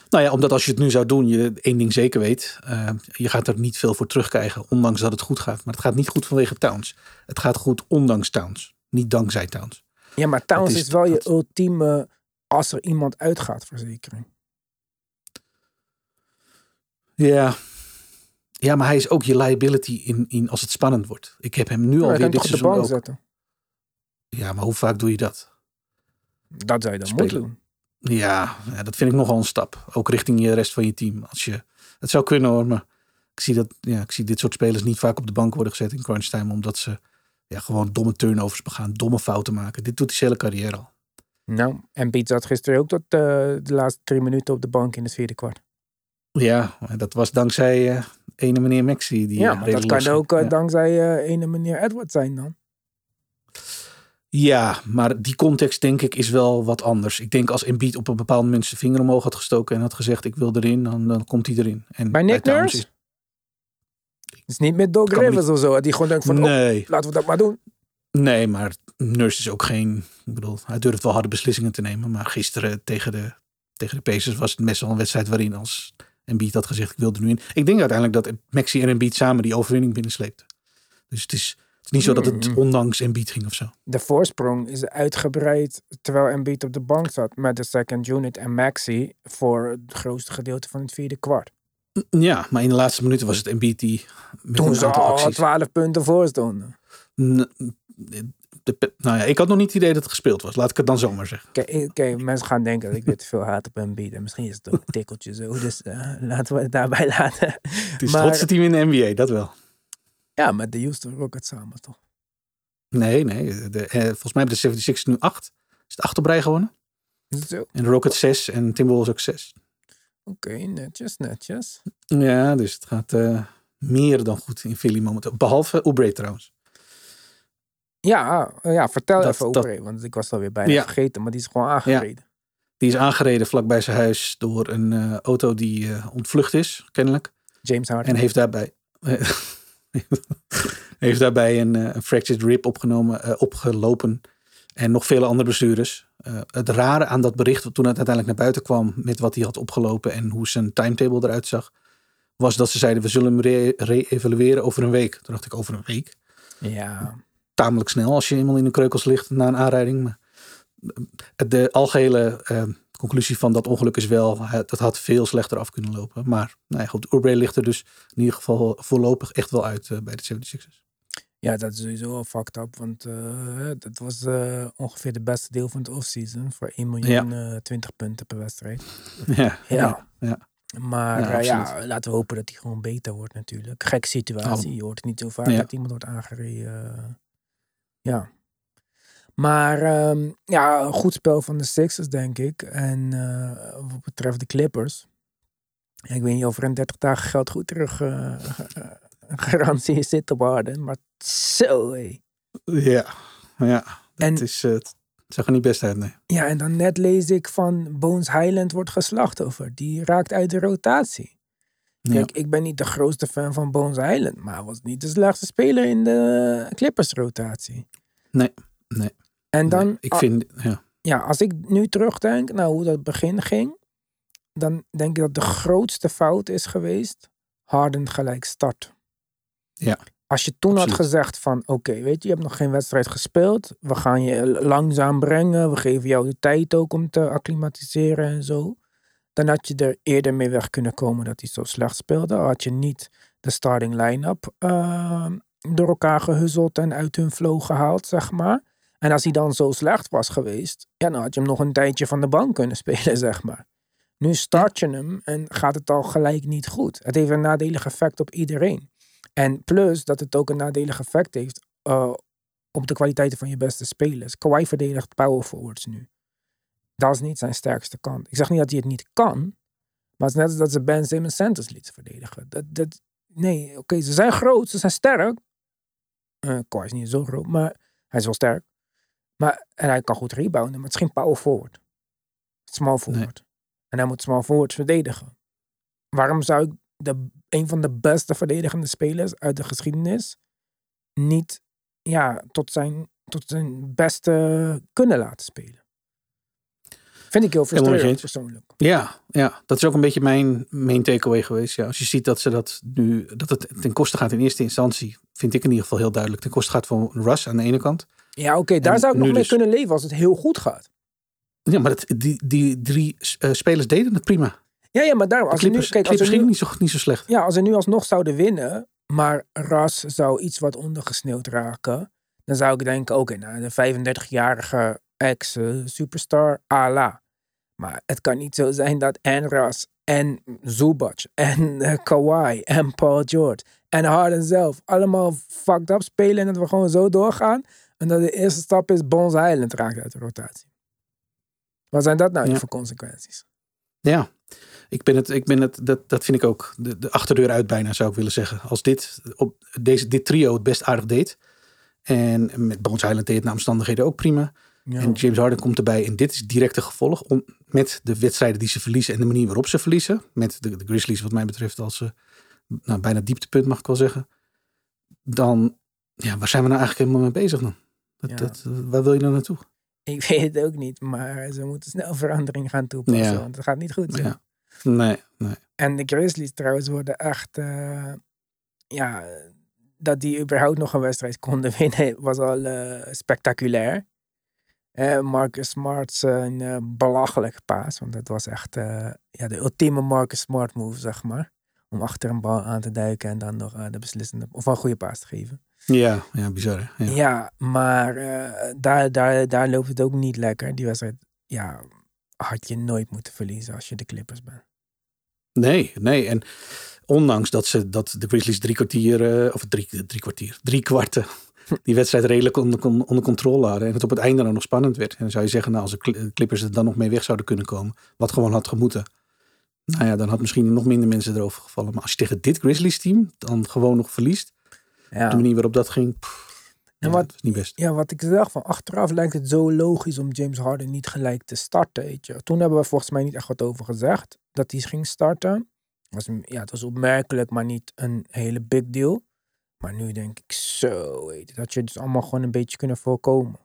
[0.09, 2.59] Nou ja, omdat als je het nu zou doen, je één ding zeker weet.
[2.63, 5.65] eh, je gaat er niet veel voor terugkrijgen, ondanks dat het goed gaat.
[5.65, 6.95] Maar het gaat niet goed vanwege Towns.
[7.25, 8.75] Het gaat goed ondanks Towns.
[8.89, 9.83] Niet dankzij Towns.
[10.15, 12.07] Ja, maar Towns is is, wel je ultieme
[12.47, 14.27] als er iemand uitgaat verzekering.
[17.15, 17.55] Ja.
[18.59, 21.35] Ja, maar hij is ook je liability in, in als het spannend wordt.
[21.39, 22.87] Ik heb hem nu je alweer dit de seizoen bank ook.
[22.87, 23.19] zetten.
[24.29, 25.51] Ja, maar hoe vaak doe je dat?
[26.47, 27.41] Dat zou je dan Spelen.
[27.41, 27.59] moeten
[27.99, 28.17] doen.
[28.17, 29.85] Ja, ja, dat vind ik nogal een stap.
[29.93, 31.23] Ook richting je rest van je team.
[31.23, 31.63] Als je,
[31.99, 32.85] het zou kunnen hoor, maar
[33.33, 35.73] ik zie, dat, ja, ik zie dit soort spelers niet vaak op de bank worden
[35.73, 36.53] gezet in crunch time.
[36.53, 36.99] Omdat ze
[37.47, 39.83] ja, gewoon domme turnovers begaan, domme fouten maken.
[39.83, 40.89] Dit doet hij zijn hele carrière al.
[41.45, 43.19] Nou, en Piet zat gisteren ook tot eh,
[43.63, 45.61] de laatste drie minuten op de bank in het vierde kwart.
[46.31, 48.03] Ja, dat was dankzij eh
[48.37, 49.27] ene meneer Maxi.
[49.27, 50.47] Die ja, eh, maar dat kan ook eh, ja.
[50.47, 52.55] dankzij eh ene meneer Edward zijn dan.
[54.29, 57.19] Ja, maar die context denk ik is wel wat anders.
[57.19, 59.93] Ik denk als Embiid op een bepaald moment zijn vinger omhoog had gestoken en had
[59.93, 61.85] gezegd ik wil erin, dan, dan komt hij erin.
[61.87, 62.87] En Bij Nick Towns Nurse?
[64.45, 65.79] Dus niet met Doc Kan me Rivers of zo.
[65.79, 67.59] Die gewoon denkt van, oh, Nee, laten we dat maar doen.
[68.11, 70.03] nee, maar Nurse is ook geen.
[70.25, 72.11] Ik bedoel, hij durft wel harde beslissingen te nemen.
[72.11, 73.33] Maar gisteren tegen de,
[73.73, 75.95] tegen de Pacers was het best wel een wedstrijd waarin als
[76.27, 77.39] Embiid had gezegd ik wil er nu in.
[77.53, 80.45] Ik denk uiteindelijk dat Maxi en Embiid samen die overwinning binnensleepten.
[81.09, 82.57] Dus het is, het is niet zo dat het Mm.
[82.57, 83.65] ondanks Embiid ging of zo.
[83.83, 88.53] De voorsprong is uitgebreid terwijl Embiid op de bank zat met de second unit en
[88.53, 91.51] Maxi voor het grootste gedeelte van het vierde kwart.
[92.09, 94.05] Ja, maar in de laatste minuten was het Embiid die
[94.41, 95.35] met Toen een ze aantal al acties...
[95.35, 96.77] 12 punten voor stonden.
[98.79, 100.55] De nou ja, ik had nog niet het idee dat het gespeeld was.
[100.55, 101.49] Laat ik het dan zomaar zeggen.
[101.51, 104.13] Kijk, kijk, mensen gaan denken dat ik weer te veel haat op Embiid.
[104.13, 105.59] En misschien is het ook een tikkeltje zo.
[105.59, 107.59] Dus eh, laten we het daarbij laten.
[107.61, 109.51] Het is Maar- het grootste team in de NBA, dat wel.
[110.33, 111.99] Ja, met de Houston Rockets samen toch?
[112.89, 113.69] Nee, nee.
[113.69, 115.51] De, eh, volgens mij hebben de 76 nu acht.
[115.69, 116.71] Is het acht op rij gewonnen?
[117.29, 117.59] Is het zo?
[117.61, 119.53] Oké, En de Rockets 6 en Timberwolves ook 6.
[120.73, 121.81] netjes, netjes.
[122.05, 123.43] Ja, dus het gaat eh,
[123.77, 125.35] meer dan goed in Philly momenteel.
[125.37, 126.53] Behalve Oubre trouwens.
[127.99, 129.83] Ja, eh, ja vertel Dat- even dat- over.
[129.83, 130.83] Want ik was alweer bijna Ja.
[130.83, 131.21] vergeten.
[131.21, 132.25] Maar die is gewoon aangereden.
[132.77, 137.33] Die is aangereden vlakbij zijn huis door een eh, auto die eh, ontvlucht is, kennelijk.
[137.61, 138.13] James Harden.
[138.13, 138.73] En heeft daarbij,
[140.99, 144.21] heeft daarbij een, fractured rib opgenomen, opgelopen.
[144.73, 146.07] En nog vele andere blessures.
[146.47, 149.57] Het rare aan dat bericht, toen het uiteindelijk naar buiten kwam met wat hij had
[149.57, 151.71] opgelopen en hoe zijn timetable eruit zag,
[152.35, 155.11] was dat ze zeiden: we zullen hem re- re-evalueren over een week.
[155.15, 156.15] Toen dacht ik: over een week.
[156.59, 157.15] Ja,
[157.57, 160.03] Tamelijk snel als je eenmaal in de kreukels ligt na een aanrijding.
[160.03, 160.17] Maar
[161.35, 162.63] eh, de algehele eh,
[162.97, 166.23] conclusie van dat ongeluk is wel, eh, dat had veel slechter af kunnen lopen.
[166.29, 167.85] Maar nou ja, goed, Oubre ligt er dus
[168.15, 170.81] in ieder geval voorlopig echt wel uit eh, bij de 76ers.
[171.39, 172.75] ja, dat is sowieso al fucked up.
[172.77, 176.51] Want eh, dat was eh, ongeveer de beste deel van het offseason.
[176.51, 178.83] Voor 1 miljoen eh 20 punten per wedstrijd.
[179.35, 180.07] Ja, Ja.
[180.19, 180.37] ja.
[180.79, 183.83] Maar Ja, eh, laten we hopen dat hij gewoon beter wordt natuurlijk.
[183.83, 184.69] Gekke situatie.
[184.69, 184.75] Oh.
[184.75, 185.57] Je hoort het niet zo vaak Ja.
[185.57, 187.19] dat iemand wordt aangereden.
[188.07, 188.29] Ja.
[189.33, 192.61] Maar ehm, ja, een goed spel van de Sixers, denk ik.
[192.61, 195.07] En eh, wat betreft de Clippers.
[196.07, 198.35] Ik weet niet of er in 30 dagen geld goed terug eh,
[199.27, 200.83] een garantie zit op Harden.
[200.83, 202.19] Maar zo, hé.
[202.65, 203.05] Ja,
[203.57, 203.85] ja.
[204.15, 204.95] En- Het, is, het
[205.27, 206.15] zag er niet best uit, nee.
[206.25, 209.71] Ja, en dan net lees ik van Bones Highland wordt geslachtoffer.
[209.75, 211.35] Die raakt uit de rotatie.
[212.01, 212.13] Ja.
[212.13, 215.07] Kijk, ik ben niet de grootste fan van Bones Island, maar hij was niet de
[215.07, 217.87] slechtste speler in de Clippers rotatie.
[218.31, 218.53] Nee,
[218.87, 219.15] nee.
[219.49, 220.83] En dan, Nee, ik vind, ja.
[221.01, 223.77] ja, als ik nu terugdenk naar hoe dat begin ging,
[224.53, 227.29] dan denk ik dat de grootste fout is geweest
[227.63, 228.93] Harden gelijk start.
[229.73, 229.99] Ja.
[230.27, 233.71] Als je toen had gezegd van oké, weet je, je hebt nog geen wedstrijd gespeeld.
[233.79, 235.69] We gaan je langzaam brengen.
[235.69, 238.75] We geven jou de tijd ook om te acclimatiseren en zo.
[239.33, 242.35] Dan had je er eerder mee weg kunnen komen dat hij zo slecht speelde.
[242.35, 245.31] Had je niet de starting line-up eh,
[245.75, 248.63] door elkaar gehuzzeld en uit hun flow gehaald, zeg maar.
[248.97, 251.73] En als hij dan zo slecht was geweest, ja, dan had je hem nog een
[251.73, 253.67] tijdje van de bank kunnen spelen, zeg maar.
[254.17, 256.99] Nu start je hem en gaat het al gelijk niet goed.
[257.03, 258.89] Het heeft een nadelig effect op iedereen.
[259.33, 262.13] En plus dat het ook een nadelig effect heeft eh,
[262.71, 264.37] op de kwaliteiten van je beste spelers.
[264.37, 266.09] Kawhi verdedigt power forwards nu.
[266.95, 268.27] Dat is niet zijn sterkste kant.
[268.27, 269.55] Ik zeg niet dat hij het niet kan.
[270.15, 272.45] Maar het is net als dat ze Ben Simmons centers lieten verdedigen.
[272.49, 275.39] Dat, dat, nee, oké, ze zijn groot, ze zijn sterk.
[276.67, 278.63] Kawhi is niet zo groot, maar hij is wel sterk.
[279.35, 281.79] Maar, en hij kan goed rebounden, maar het is geen power forward.
[282.63, 283.43] Small forward.
[283.87, 285.37] En hij moet small forward verdedigen.
[286.09, 290.37] Waarom zou ik de, een van de beste verdedigende spelers uit de geschiedenis
[291.13, 291.61] niet
[292.01, 295.86] ja, tot, zijn, tot zijn beste kunnen laten spelen?
[297.41, 298.63] Vind ik heel frustrerend persoonlijk.
[298.77, 301.75] Ja, ja, dat is ook een beetje mijn main takeaway geweest.
[301.75, 304.63] Ja, als je ziet dat ze dat nu, dat het ten koste gaat in eerste
[304.63, 306.41] instantie, vind ik in ieder geval heel duidelijk.
[306.41, 308.07] Ten koste gaat van Russ aan de ene kant.
[308.29, 310.57] Ja, oké, daar zou ik nog nu mee dus- kunnen leven als het heel goed
[310.57, 310.89] gaat.
[311.63, 314.59] Ja, maar dat, die, die drie eh, spelers deden het prima.
[314.91, 316.97] Ja, ja, maar daarom, als nu, Clippers, kijk, als Clippers nu, niet zo, niet zo
[316.97, 317.27] slecht.
[317.27, 322.11] ja, als ze nu alsnog zouden winnen, maar Ras zou iets wat ondergesneeuwd raken,
[322.43, 327.21] dan zou ik denken, oké, nou, de 35-jarige ex-superstar, ala.
[327.81, 332.95] Maar het kan niet zo zijn dat en Ras en Zubac en eh, Kawhi en
[332.95, 337.61] Paul George en Harden zelf allemaal fucked up spelen en dat we gewoon zo doorgaan.
[337.97, 340.71] En dat de eerste stap is Bones Island raakt uit de rotatie.
[341.89, 342.55] Wat zijn dat nou Ja.
[342.55, 343.45] voor consequenties?
[343.99, 344.29] Ja,
[344.89, 347.67] ik ben het, ik ben het dat, dat vind ik ook de, de achterdeur uit
[347.67, 348.61] bijna zou ik willen zeggen.
[348.61, 351.37] Als dit, op deze, dit trio het best aardig deed.
[352.01, 354.53] En met Bones Island deed het naar omstandigheden ook prima.
[354.89, 354.99] Ja.
[355.01, 356.05] En James Harden komt erbij.
[356.05, 359.45] En dit is directe gevolg om, met de wedstrijden die ze verliezen en de manier
[359.45, 360.21] waarop ze verliezen.
[360.33, 362.09] Met de, de Grizzlies wat mij betreft als eh,
[362.83, 364.27] nou, bijna dieptepunt mag ik wel zeggen.
[365.23, 365.77] Dan,
[366.15, 367.75] ja, waar zijn we nou eigenlijk helemaal mee bezig dan?
[368.17, 368.35] Dat, Ja.
[368.35, 369.57] dat, eh, waar wil je dan naartoe?
[370.03, 373.39] Ik weet het ook niet, maar ze moeten snel verandering gaan toepassen, Ja.
[373.39, 374.17] want het gaat niet goed.
[374.17, 374.41] Ja.
[374.83, 375.55] Nee, nee.
[375.75, 378.13] En de Grizzlies trouwens worden echt, eh,
[378.87, 379.23] ja,
[379.97, 382.67] dat die überhaupt nog een wedstrijd konden winnen was al
[383.11, 384.05] spectaculair.
[384.97, 390.01] Eh, Marcus Smart een eh, belachelijke paas, want dat was echt eh, ja, de ultieme
[390.01, 391.51] Marcus Smart move, zeg maar.
[391.89, 394.75] Om achter een bal aan te duiken en dan nog eh, de beslissende, of een
[394.75, 395.61] goede paas te geven.
[395.85, 397.05] Ja, ja bizar hè?
[397.05, 397.11] Ja.
[397.11, 398.13] Ja, maar
[398.77, 400.75] daar, daar, daar loopt het ook niet lekker.
[400.75, 401.81] Die wedstrijd, ja,
[402.35, 404.63] had je nooit moeten verliezen als je de Clippers bent.
[405.53, 406.27] Nee, nee.
[406.27, 406.41] En
[407.05, 411.25] ondanks dat ze dat de Grizzlies drie kwartier, of drie, drie kwartier, drie kwarten,
[411.83, 413.87] die wedstrijd redelijk onder, onder controle hadden.
[413.87, 415.11] En het op het einde dan nog spannend werd.
[415.11, 417.23] En dan zou je zeggen, nou, als de Cl- Clippers er dan nog mee weg
[417.23, 419.03] zouden kunnen komen, wat gewoon had gemoeten.
[419.85, 421.93] Nou ja, dan had misschien nog minder mensen erover gevallen.
[421.93, 424.53] Maar als je tegen dit Grizzlies team dan gewoon nog verliest,
[425.09, 425.29] Ja.
[425.29, 426.45] de manier waarop dat ging, pff,
[426.99, 427.77] En ja, wat- is niet best.
[427.79, 431.43] Ja, wat ik zeg, van achteraf lijkt het zo logisch om James Harden niet gelijk
[431.43, 432.03] te starten.
[432.03, 432.43] Weet je.
[432.43, 435.69] Toen hebben we volgens mij niet echt wat over gezegd dat hij ging starten.
[436.09, 439.21] Was, ja, het was opmerkelijk, maar niet een hele big deal.
[439.77, 442.97] Maar nu denk ik zo, weet je, dat je dus allemaal gewoon een beetje kunnen
[442.97, 443.59] voorkomen.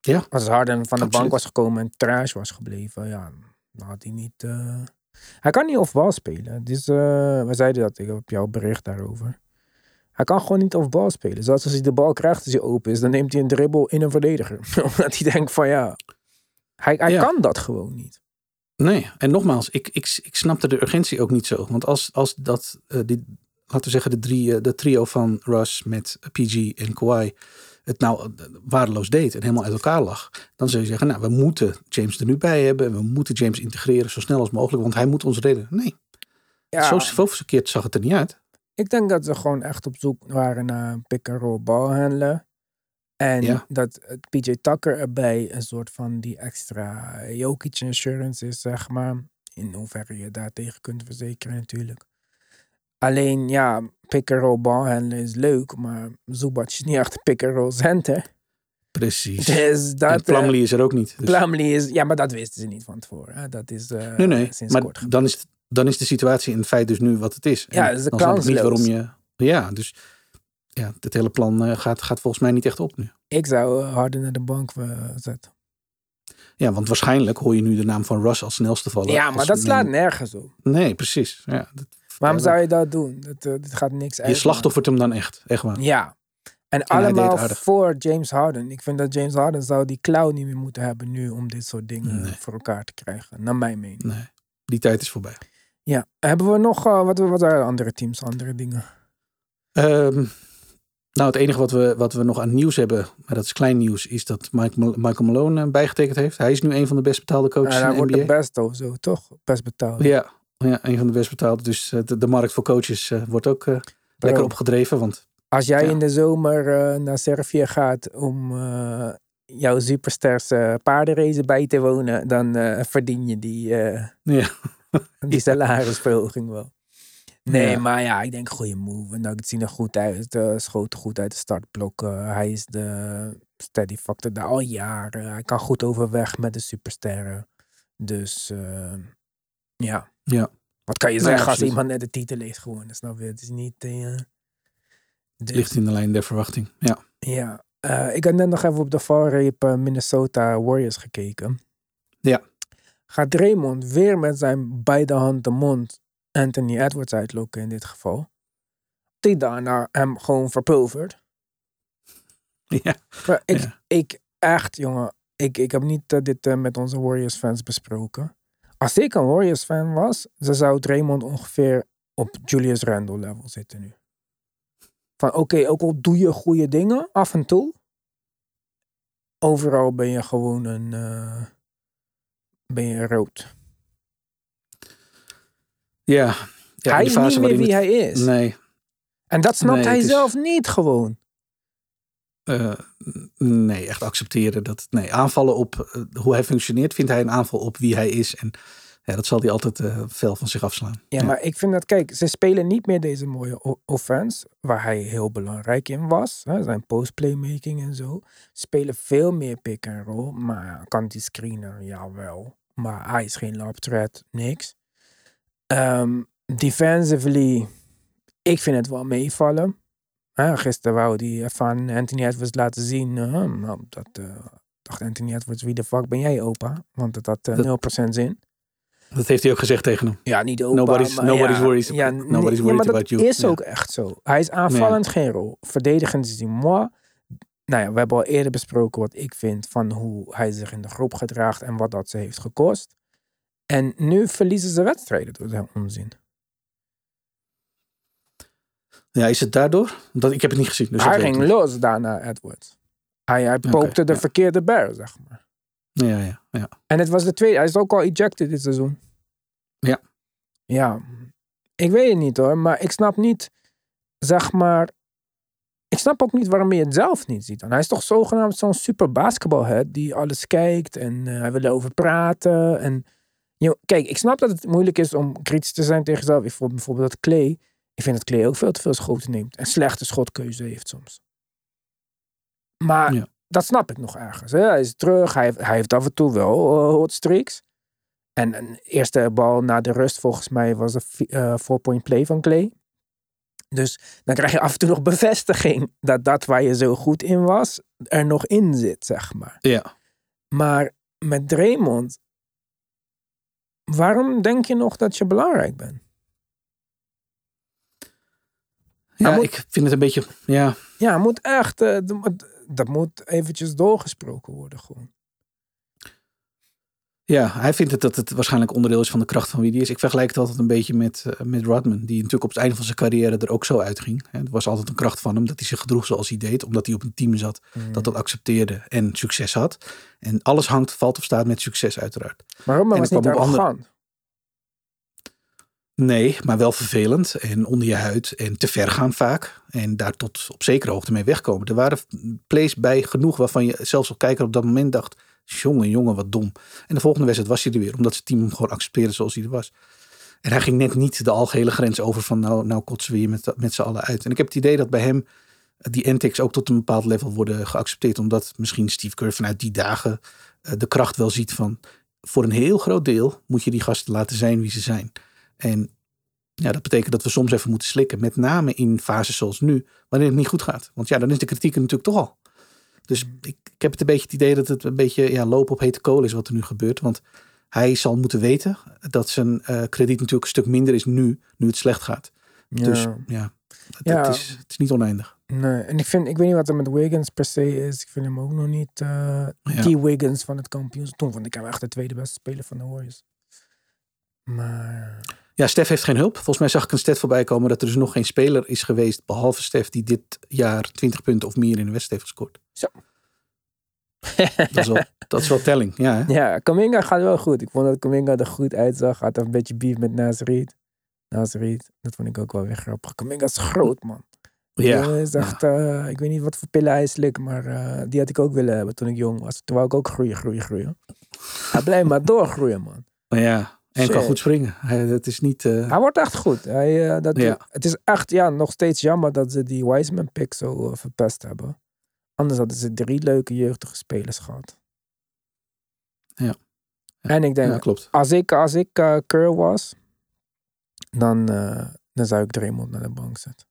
[0.00, 0.26] Ja.
[0.28, 3.32] Als Harden van de bank was gekomen en trash was gebleven, ja,
[3.70, 4.42] dan had hij niet...
[4.42, 4.82] eh,
[5.40, 6.64] Hij kan niet off-bal spelen.
[6.64, 9.40] Dus, we zeiden dat, ik heb jouw bericht daarover.
[10.12, 11.44] Hij kan gewoon niet off-bal spelen.
[11.44, 13.86] Zelfs als hij de bal krijgt als hij open is, dan neemt hij een dribbel
[13.88, 14.58] in een verdediger.
[14.86, 15.96] Omdat hij denkt van ja,
[16.74, 17.22] hij, hij Ja.
[17.24, 18.20] kan dat gewoon niet.
[18.76, 21.66] Nee, en nogmaals, ik, ik, ik snapte de urgentie ook niet zo.
[21.66, 23.24] Want als, als dat, eh, die,
[23.72, 27.32] laten we zeggen, de, drie, eh, de trio van Russ met PG en Kawhi
[27.84, 31.20] het nou eh, waardeloos deed en helemaal uit elkaar lag, dan zou je zeggen, nou,
[31.20, 34.50] we moeten James er nu bij hebben en we moeten James integreren zo snel als
[34.50, 35.66] mogelijk, want hij moet ons redden.
[35.70, 35.94] Nee,
[36.68, 38.40] Ja, zo zo verkeerd zag het er niet uit.
[38.74, 42.46] ik denk dat ze gewoon echt op zoek waren naar een pick-and-roll balhandelen.
[43.16, 43.64] En Ja.
[43.68, 49.24] dat het PJ Tucker erbij een soort van die extra Jokic insurance is, zeg maar.
[49.54, 52.04] In hoeverre je daartegen kunt verzekeren natuurlijk.
[53.02, 58.26] Alleen ja, pick-and-roll balhandelen is leuk, maar Zubac is niet echt een pick-and-roll center.
[58.90, 59.44] Precies.
[59.46, 60.10] Dus en dat...
[60.10, 61.14] eh, Plumlee is er ook niet.
[61.18, 61.88] Dus- Plumlee is...
[61.88, 63.34] Ja, maar dat wisten ze niet van tevoren.
[63.34, 63.48] Hè?
[63.48, 66.58] Dat is eh nee, nee, sinds maar kort dan is, dan is de situatie in
[66.58, 67.66] het feit dus nu wat het is.
[67.68, 69.08] Ja, En dat is de dan niet waarom je...
[69.36, 69.94] Ja, dus
[70.68, 73.10] ja, het hele plan eh, gaat, gaat volgens mij niet echt op nu.
[73.28, 74.72] Ik zou harder naar de bank
[75.16, 75.52] zetten.
[76.56, 79.12] Ja, want waarschijnlijk hoor je nu de naam van Russ als snelste vallen.
[79.12, 80.50] Ja, maar dat slaat nergens op.
[80.62, 81.42] Nee, precies.
[81.44, 81.86] Ja, dat,
[82.22, 83.16] Waarom zou je dat doen?
[83.20, 84.30] Dat, eh, dit gaat niks uit.
[84.30, 85.42] Je slachtoffert hem dan echt.
[85.46, 85.80] Echt waar.
[85.80, 86.16] Ja.
[86.68, 88.70] En allemaal voor James Harden.
[88.70, 91.66] Ik vind dat James Harden zou die cloud niet meer moeten hebben nu om dit
[91.66, 92.32] soort dingen Nee.
[92.38, 93.42] voor elkaar te krijgen.
[93.42, 94.02] Naar mijn mening.
[94.02, 94.24] Nee,
[94.64, 95.36] die tijd is voorbij.
[95.82, 96.06] Ja.
[96.18, 98.84] Hebben we nog, eh, wat, wat zijn andere teams, andere dingen?
[99.72, 100.24] Ehm,
[101.12, 103.76] nou, het enige wat we, wat we nog aan nieuws hebben, maar dat is klein
[103.78, 106.38] nieuws, is dat Mike, Michael Malone eh, bijgetekend heeft.
[106.38, 108.18] Hij is nu een van de best betaalde coaches En hij in de wordt de
[108.22, 108.34] NBA.
[108.36, 109.28] beste of zo, toch?
[109.44, 110.02] Best betaald.
[110.02, 110.26] Ja,
[110.68, 111.62] ja, een van de best betaalde.
[111.62, 113.80] Dus eh, de, de markt voor coaches eh, wordt ook eh,
[114.18, 114.98] lekker opgedreven.
[114.98, 115.90] Want Als jij Ja.
[115.90, 118.52] in de zomer naar Servië gaat om
[119.44, 122.52] jouw superstars eh, paardenrace bij te wonen, dan
[122.86, 123.68] verdien je die,
[124.22, 124.50] ja,
[125.28, 126.72] die salarisverhoging wel.
[127.44, 127.78] Nee, Ja.
[127.78, 129.14] maar ja, ik denk goede move.
[129.14, 130.32] En het ziet er goed uit.
[130.34, 132.26] Het schoot goed uit de startblokken.
[132.34, 135.32] Hij is de steady factor daar al jaren.
[135.32, 137.48] Hij kan goed overweg met de supersterren.
[137.96, 138.52] Dus
[139.82, 140.12] ja.
[140.24, 140.50] Ja.
[140.84, 142.96] Wat kan je Nou ja, zeggen als iemand net de titel heeft gewonnen?
[142.96, 143.24] Snap je?
[143.24, 143.82] Het is niet...
[143.82, 144.26] het
[145.36, 146.68] dus- ligt in de lijn der verwachting.
[146.78, 151.58] Ja, ja, eh, ik had net nog even op de valreep eh, Minnesota Warriors gekeken.
[152.20, 152.40] Ja.
[153.06, 158.30] Gaat Draymond weer met zijn beide hand de mond Anthony Edwards uitlokken in dit geval?
[159.20, 161.22] Die daarna hem gewoon verpulvert.
[162.82, 162.94] ja.
[163.26, 163.80] Maar ik, Ja.
[163.86, 168.36] ik echt, jongen, ik, ik heb niet dit met onze Warriors fans besproken.
[168.82, 173.80] Als ik een Warriors fan was, dan zou Draymond ongeveer op Julius Randle level zitten
[173.80, 173.94] nu.
[175.16, 177.74] Van oké, ook al doe je goede dingen af en toe.
[179.38, 180.92] Overal ben je gewoon een.
[180.92, 181.44] eh,
[182.66, 183.54] ben je rood.
[186.04, 186.34] ja.
[186.76, 188.20] ja hij is niet meer wie hij is.
[188.20, 188.56] Nee,
[189.26, 191.18] En dat snapt Nee, hij is- zelf niet gewoon.
[192.44, 192.72] Eh,
[193.36, 194.64] nee, echt accepteren.
[194.64, 198.08] Dat, nee, aanvallen op eh, hoe hij functioneert, vindt hij een aanval op wie hij
[198.08, 198.34] is.
[198.36, 198.50] En
[199.04, 201.00] ja, dat zal hij altijd eh fel van zich afslaan.
[201.08, 204.98] Ja, maar ik vind dat, kijk, ze spelen niet meer deze mooie offense, waar hij
[204.98, 206.40] heel belangrijk in was.
[206.44, 208.20] Hè, zijn post-playmaking en zo.
[208.52, 212.56] Spelen veel meer pick and roll, maar kan die screener, jawel.
[212.74, 214.74] Maar hij is geen lap threat, niks.
[215.66, 217.66] Ehm, defensively,
[218.42, 219.81] ik vind het wel meevallen.
[220.32, 223.12] Hè, gisteren wou die van Anthony Edwards laten zien.
[223.12, 224.46] nou, dat eh,
[224.82, 226.84] dacht Anthony Edwards, wie de fuck ben jij, opa?
[226.92, 228.38] Want het had eh, Dat- 0% zin.
[229.14, 230.18] Dat heeft hij ook gezegd tegen hem.
[230.22, 230.74] Ja, niet opa.
[230.74, 233.22] Nobody's- maar nobody's ja, worries- Ja, nobody's ja, worried maar dat about you.
[233.24, 233.48] is Ja.
[233.48, 234.10] ook echt zo.
[234.22, 235.56] Hij is aanvallend geen rol.
[235.60, 236.88] Verdedigend is hij moi.
[237.64, 240.80] Nou ja, we hebben al eerder besproken wat ik vind van hoe hij zich in
[240.82, 242.94] de groep gedraagt en wat dat ze heeft gekost.
[243.66, 246.08] En nu verliezen ze wedstrijden door zijn onzin.
[249.12, 249.96] Ja, is het daardoor?
[250.12, 250.88] Dat, ik heb het niet gezien.
[250.90, 251.48] Dus hij ging niet.
[251.48, 252.78] los daarna, Edwards.
[253.24, 254.18] Hij, hij poopte de ja.
[254.18, 255.46] verkeerde bear, zeg maar.
[255.92, 256.68] Ja, ja, ja.
[256.86, 257.56] En het was de tweede.
[257.56, 258.98] Hij is ook al ejected dit seizoen.
[259.78, 260.00] Ja.
[260.64, 261.00] Ja.
[261.74, 262.58] Ik weet het niet hoor.
[262.58, 263.50] Maar ik snap niet,
[264.18, 264.88] zeg maar...
[265.88, 267.60] Ik snap ook niet waarom je het zelf niet ziet.
[267.60, 267.70] dan.
[267.70, 271.94] Hij is toch zogenaamd zo'n super basketbalhead die alles kijkt en eh, hij wil erover
[271.94, 272.80] praten.
[272.80, 273.04] En,
[273.56, 276.44] joh, kijk, ik snap dat het moeilijk is om kritisch te zijn tegen jezelf.
[276.44, 277.58] Ik vond bijvoorbeeld dat Clay...
[278.02, 279.56] Ik vind dat Clay ook veel te veel schoten neemt.
[279.56, 281.20] En slechte schotkeuze heeft soms.
[282.84, 283.26] Maar Ja.
[283.48, 284.52] dat snap ik nog ergens.
[284.52, 284.60] Hè?
[284.60, 285.34] Hij is terug.
[285.34, 287.62] Hij heeft, hij heeft af en toe wel eh, hot streaks.
[288.32, 292.40] En een eerste bal na de rust volgens mij was een eh, four-point play van
[292.40, 292.72] Clay.
[293.68, 297.22] Dus dan krijg je af en toe nog bevestiging dat dat waar je zo goed
[297.22, 299.56] in was, er nog in zit, zeg maar.
[299.60, 299.96] Ja.
[300.54, 302.18] Maar met Draymond,
[303.84, 306.01] waarom denk je nog dat je belangrijk bent?
[309.22, 310.22] Ja, moet- ik vind het een beetje...
[310.46, 311.98] Ja, Ja, moet echt, eh,
[312.68, 315.10] dat moet- eventjes doorgesproken worden gewoon.
[317.24, 319.80] ja, hij vindt het dat het waarschijnlijk onderdeel is van de kracht van wie die
[319.80, 319.90] is.
[319.90, 322.00] Ik vergelijk het altijd een beetje met, eh, met Rodman.
[322.04, 324.26] Die natuurlijk op het einde van zijn carrière er ook zo uitging.
[324.30, 326.64] Het was altijd een kracht van hem dat hij zich gedroeg zoals hij deed.
[326.64, 327.60] Omdat hij op een team zat
[327.92, 329.94] dat dat accepteerde en succes had.
[330.18, 332.42] En alles hangt, valt of staat met succes uiteraard.
[332.64, 333.90] Maar Roman En was niet op andere-.
[335.94, 339.60] Nee, maar wel vervelend en onder je huid en te ver gaan vaak.
[339.70, 341.66] En daar tot op zekere hoogte mee wegkomen.
[341.66, 341.98] Er waren
[342.46, 345.16] plays bij genoeg waarvan je zelfs als kijker op dat moment dacht...
[345.44, 346.52] jongen, jongen, wat dom.
[346.86, 347.94] En de volgende wedstrijd was hij er weer.
[347.96, 349.72] Omdat zijn team hem gewoon accepteerde zoals hij er was.
[350.40, 352.38] En hij ging net niet de algehele grens over van...
[352.38, 354.24] nou, nou kotsen we hier met, met z'n allen uit.
[354.24, 355.26] En ik heb het idee dat bij hem
[355.78, 358.18] die antics ook tot een bepaald level worden geaccepteerd.
[358.18, 360.20] Omdat misschien Steve Kerr vanuit die dagen
[360.62, 361.78] eh, de kracht wel ziet van...
[362.20, 365.12] voor een heel groot deel moet je die gasten laten zijn wie ze zijn.
[365.62, 365.90] En
[366.54, 368.20] ja, dat betekent dat we soms even moeten slikken.
[368.20, 370.90] Met name in fases zoals nu, wanneer het niet goed gaat.
[370.94, 372.36] Want ja, dan is de kritiek er natuurlijk toch al.
[373.04, 375.72] Dus ik, ik heb het een beetje het idee dat het een beetje ja, lopen
[375.72, 377.00] op hete kool is wat er nu gebeurt.
[377.00, 377.22] Want
[377.68, 381.66] hij zal moeten weten dat zijn eh, krediet natuurlijk een stuk minder is nu, nu
[381.66, 382.32] het slecht gaat.
[382.68, 383.52] Dus ja,
[383.86, 384.26] het, Ja.
[384.26, 385.38] Het, is, het is niet oneindig.
[385.46, 388.02] Nee, en ik vind, ik weet niet wat er met Wiggins per se is.
[388.02, 389.52] Ik vind hem ook nog niet Ja.
[389.62, 391.12] die Wiggins van het kampioens.
[391.16, 393.22] Toen vond ik hem echt de tweede beste speler van de Warriors.
[394.44, 395.20] Maar
[395.54, 396.34] Ja, Stef heeft geen hulp.
[396.34, 398.82] Volgens mij zag ik een stat voorbij komen dat er dus nog geen speler is
[398.82, 402.60] geweest, behalve Stef, die dit jaar 20 punten of meer in de wedstrijd heeft gescoord.
[402.72, 402.86] Zo.
[404.56, 405.96] Dat is wel, dat is wel telling.
[405.96, 406.32] Ja, hè?
[406.32, 407.62] ja, Kaminga gaat wel goed.
[407.62, 409.18] Ik vond dat Kaminga er goed uitzag.
[409.18, 410.76] Had een beetje beef met Nazariet.
[411.28, 413.14] Nazariet, dat vond ik ook wel weer grappig.
[413.14, 414.24] Kaminga is groot, man.
[414.74, 415.16] Ja.
[415.16, 418.28] is echt, eh, ik weet niet wat voor pillen hij slikt, maar eh, die had
[418.28, 419.62] ik ook willen hebben toen ik jong was.
[419.64, 420.98] Toen wou ik ook groeien, groeien, groeien.
[421.72, 423.04] Hij blijft maar doorgroeien, man.
[423.28, 423.80] ja.
[423.92, 424.74] En kan goed springen.
[424.76, 425.64] Hij, het is niet.
[425.64, 426.64] eh, Hij wordt echt goed.
[426.64, 427.58] Hij, eh, dat, Ja.
[427.68, 431.42] Het is echt ja, nog steeds jammer dat ze die Wiseman pick zo eh, verpest
[431.42, 431.80] hebben.
[432.34, 434.76] Anders hadden ze drie leuke jeugdige spelers gehad.
[436.34, 436.54] Ja.
[437.20, 438.08] En ik denk, ja, klopt.
[438.10, 438.88] als ik, als ik
[439.26, 439.94] Keur was,
[441.10, 441.46] dan,
[442.12, 443.66] dan zou ik Draymond naar de bank zetten.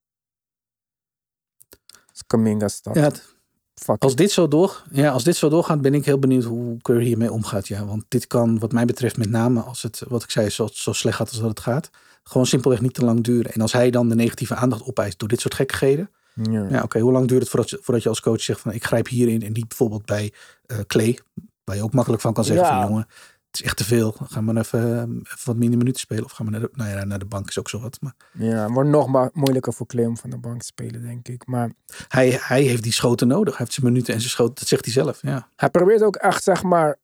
[2.09, 2.95] Als Kaminga staat.
[2.95, 3.35] Ja, het-
[3.85, 4.17] Fuck als, it.
[4.17, 7.31] dit zo door, ja, als dit zo doorgaat, ben ik heel benieuwd hoe Curry hiermee
[7.31, 7.67] omgaat.
[7.67, 10.67] Ja, want dit kan, wat mij betreft, met name als het, wat ik zei, zo,
[10.73, 11.89] zo slecht gaat als dat het gaat,
[12.23, 13.51] gewoon simpelweg niet te lang duren.
[13.53, 16.67] En als hij dan de negatieve aandacht opeist door dit soort gekkigheden, Ja.
[16.69, 16.99] Ja, oké.
[16.99, 19.41] Hoe lang duurt het voordat je, voordat je als coach zegt van ik grijp hierin
[19.41, 20.33] en niet bijvoorbeeld bij
[20.87, 21.19] Clay,
[21.63, 22.79] waar je ook makkelijk van kan zeggen Ja.
[22.79, 23.07] van jongen,
[23.51, 24.15] het is echt te veel.
[24.23, 26.89] Ga maar even, eh, even wat minder minuten spelen of ga maar naar de, nou
[26.89, 27.97] ja, naar de bank is ook zo wat.
[28.01, 31.01] Maar Ja, het wordt nog maar moeilijker voor Clay om van de bank te spelen,
[31.01, 31.45] denk ik.
[31.47, 31.71] Maar
[32.07, 33.49] hij, hij heeft die schoten nodig.
[33.57, 35.21] Hij heeft zijn minuten en zijn schoten, dat zegt hij zelf.
[35.21, 36.97] Ja, hij probeert ook echt, zeg maar,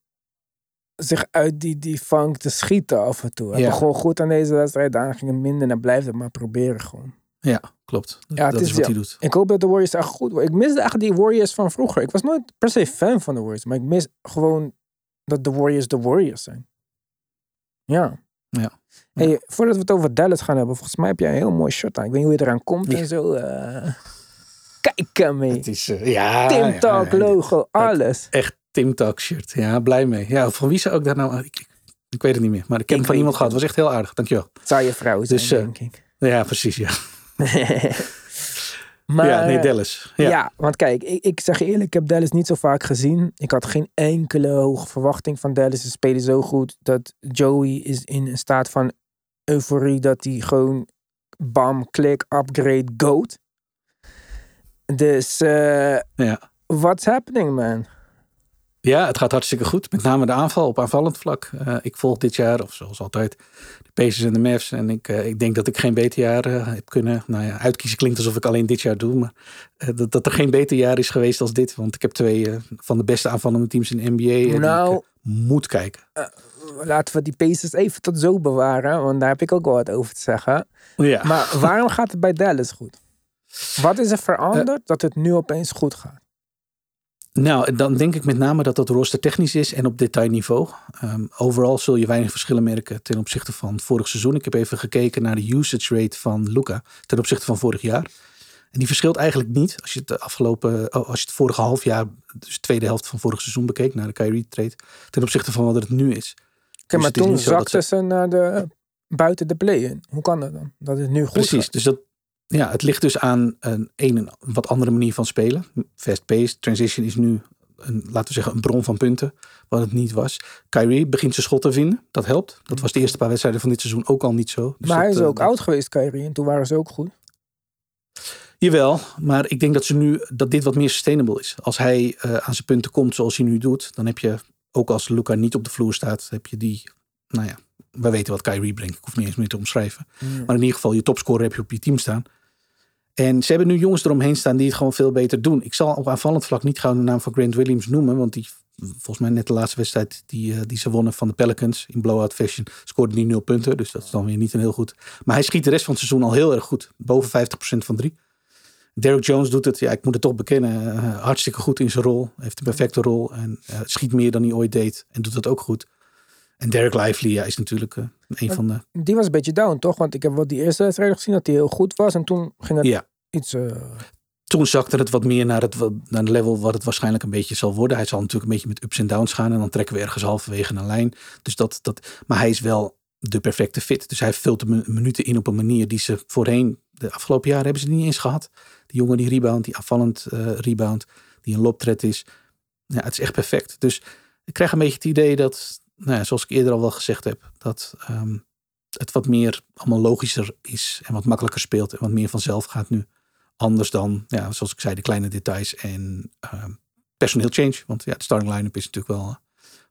[0.96, 3.52] zich uit die, die funk te schieten af en toe.
[3.52, 3.70] Hij Ja.
[3.70, 6.82] begon goed aan deze wedstrijd, daarna ging het minder en hij blijft het maar proberen
[6.82, 7.14] gewoon.
[7.40, 8.20] ja klopt.
[8.28, 8.86] Dat, Ja, dat is, is- wat ja.
[8.86, 9.16] hij doet.
[9.20, 10.50] Ik hoop dat de Warriors echt goed worden.
[10.52, 12.02] Ik misde echt die Warriors van vroeger.
[12.02, 14.74] Ik was nooit per se fan van de Warriors, maar ik mis gewoon
[15.28, 16.68] dat de Warriors de Warriors zijn.
[17.86, 18.20] Ja.
[18.50, 18.72] Ja.
[19.14, 21.72] Hey, voordat we het over Dallas gaan hebben, volgens mij heb jij een heel mooi
[21.72, 22.06] shirt aan.
[22.06, 22.98] Ik weet niet hoe je eraan komt Ja.
[22.98, 23.34] en zo.
[23.34, 23.94] eh
[24.82, 25.52] kijk ermee.
[25.52, 28.28] Het is, eh, ja, Tim Talk logo, alles.
[28.30, 29.52] Echt Tim Talk shirt.
[29.52, 30.26] Ja, blij mee.
[30.30, 31.38] Ja, van wie zou ik daar nou...
[31.44, 31.66] Ik,
[32.10, 33.54] ik, weet het niet meer, maar ik heb Ik van iemand het gehad.
[33.54, 34.14] was echt heel aardig.
[34.14, 34.50] Dankjewel.
[34.60, 36.04] Het zou je vrouw zijn, Dus, denk ik.
[36.18, 36.76] Ja, precies.
[36.76, 36.90] Ja,
[39.14, 40.14] maar, ja nee, Dallas.
[40.16, 40.30] Ja.
[40.30, 40.52] Ja.
[40.56, 43.32] want kijk, ik, ik zeg je eerlijk, ik heb Dallas niet zo vaak gezien.
[43.36, 45.82] Ik had geen enkele hoge verwachting van Dallas.
[45.82, 48.92] Ze spelen zo goed dat Joey is in een staat van
[49.44, 50.88] euforie dat hij gewoon
[51.38, 53.40] bam, klik, upgrade, goat.
[54.96, 56.52] Dus, eh ja.
[56.66, 57.86] what's happening, man?
[58.82, 59.92] Ja, het gaat hartstikke goed.
[59.92, 61.50] Met name de aanval op aanvallend vlak.
[61.66, 63.36] Eh, ik volg dit jaar, of zoals altijd,
[63.82, 64.72] de Pacers en de Mavs.
[64.72, 67.24] En ik, eh, ik denk dat ik geen beter jaar eh, heb kunnen...
[67.28, 69.16] Nou ja, uitkiezen klinkt alsof ik alleen dit jaar doe.
[69.16, 69.34] Maar
[69.96, 71.76] dat, dat er geen beter jaar is geweest als dit.
[71.76, 74.54] Want ik heb twee van de beste aanvallende teams in de NBA.
[74.56, 74.96] En Nou.
[74.96, 76.02] ik eh, moet kijken.
[76.84, 79.90] Laten we die Pacers even tot zo bewaren, want daar heb ik ook wel wat
[79.90, 80.68] over te zeggen.
[80.98, 81.24] Ja.
[81.24, 82.98] Maar waarom gaat het bij Dallas goed?
[83.82, 86.20] Wat is er veranderd dat het nu opeens goed gaat?
[87.40, 90.70] Nou, dan denk ik met name dat dat roster technisch is en op detailniveau.
[91.02, 94.36] Ehm overal zul je weinig verschillen merken ten opzichte van vorig seizoen.
[94.36, 98.12] Ik heb even gekeken naar de usage rate van Luca ten opzichte van vorig jaar.
[98.72, 101.84] En die verschilt eigenlijk niet als je het afgelopen, oh, als je het vorige half
[101.84, 102.06] jaar,
[102.40, 104.76] dus de tweede helft van vorig seizoen bekeek, naar de Kyrie trade,
[105.10, 106.36] ten opzichte van wat het nu is.
[106.38, 106.44] Oké,
[106.88, 108.68] Dus maar is toen zakten ze- naar de,
[109.08, 110.04] buiten de play-in.
[110.10, 110.72] Hoe kan dat dan?
[110.80, 111.72] Dat het nu goed Precies, gaat?
[111.74, 112.00] dus dat,
[112.48, 115.66] ja, het ligt dus aan een, een, wat andere manier van spelen.
[115.96, 117.42] Fast-paced, transition is nu,
[117.78, 119.34] een, laten we zeggen, een bron van punten,
[119.68, 120.40] wat het niet was.
[120.70, 122.62] Kyrie begint zijn schot te vinden, dat helpt.
[122.64, 124.76] Dat was de eerste paar wedstrijden van dit seizoen ook al niet zo.
[124.80, 126.26] Dus maar hij is eh, ook dat- oud geweest, Kyrie.
[126.26, 127.10] En toen waren ze ook goed.
[128.60, 131.56] Jawel, maar ik denk dat, ze nu, dat dit wat meer sustainable is.
[131.62, 134.36] Als hij eh, aan zijn punten komt zoals hij nu doet, dan heb je,
[134.72, 136.84] ook als Luca niet op de vloer staat, heb je die,
[137.28, 137.58] nou ja,
[137.92, 138.98] we weten wat Kyrie brengt.
[138.98, 140.08] Ik hoef niet eens meer te omschrijven.
[140.46, 142.24] Maar in ieder geval, je topscorer heb je op je team staan.
[143.20, 145.64] En ze hebben nu jongens eromheen staan die het gewoon veel beter doen.
[145.64, 148.18] Ik zal op aanvallend vlak niet gauw de naam van Grant Williams noemen.
[148.18, 151.34] Want die, volgens mij net de laatste wedstrijd die, eh, die ze wonnen van de
[151.34, 153.78] Pelicans in blowout fashion, scoorde die nul punten.
[153.78, 154.96] Dus dat is dan weer niet een heel goed.
[155.26, 156.92] Maar hij schiet de rest van het seizoen al heel erg goed.
[156.98, 158.16] Boven 50% van drie.
[158.94, 162.04] Derrick Jones doet het, ja, ik moet het toch bekennen, eh, hartstikke goed in zijn
[162.04, 162.30] rol.
[162.38, 165.06] Heeft een perfecte rol en eh, schiet meer dan hij ooit deed.
[165.12, 165.86] En doet dat ook goed.
[166.58, 167.96] En Derek Lively ja, is natuurlijk
[168.28, 169.98] een van de Die was een beetje down, toch?
[169.98, 172.14] Want ik heb wat die eerste wedstrijd gezien dat hij heel goed was.
[172.16, 173.07] En toen ging het Ja.
[173.30, 173.54] Iets...
[173.54, 173.76] eh,
[174.44, 175.76] toen zakte het wat meer naar het,
[176.10, 177.98] naar level wat het waarschijnlijk een beetje zal worden.
[177.98, 179.52] Hij zal natuurlijk een beetje met ups en downs gaan.
[179.52, 181.14] En dan trekken we ergens halverwege een lijn.
[181.42, 184.10] Dus dat, dat, maar hij is wel de perfecte fit.
[184.10, 186.80] Dus hij vult de mi- minuten in op een manier die ze voorheen...
[186.92, 188.50] De afgelopen jaren hebben ze niet eens gehad.
[188.86, 191.06] Die jongen die rebound, die afvallend eh, rebound.
[191.42, 192.26] die een loptred is.
[192.86, 193.76] Ja, het is echt perfect.
[193.80, 194.02] Dus
[194.44, 197.24] ik krijg een beetje het idee dat, nou ja, zoals ik eerder al wel gezegd
[197.24, 198.38] heb, dat ehm,
[198.90, 202.90] het wat meer allemaal logischer is en wat makkelijker speelt en wat meer vanzelf gaat
[202.90, 203.06] nu.
[203.58, 206.72] Anders dan, ja, zoals ik zei, de kleine details en ehm,
[207.18, 207.84] personeel change.
[207.88, 209.36] Want ja, de starting line-up is natuurlijk wel eh,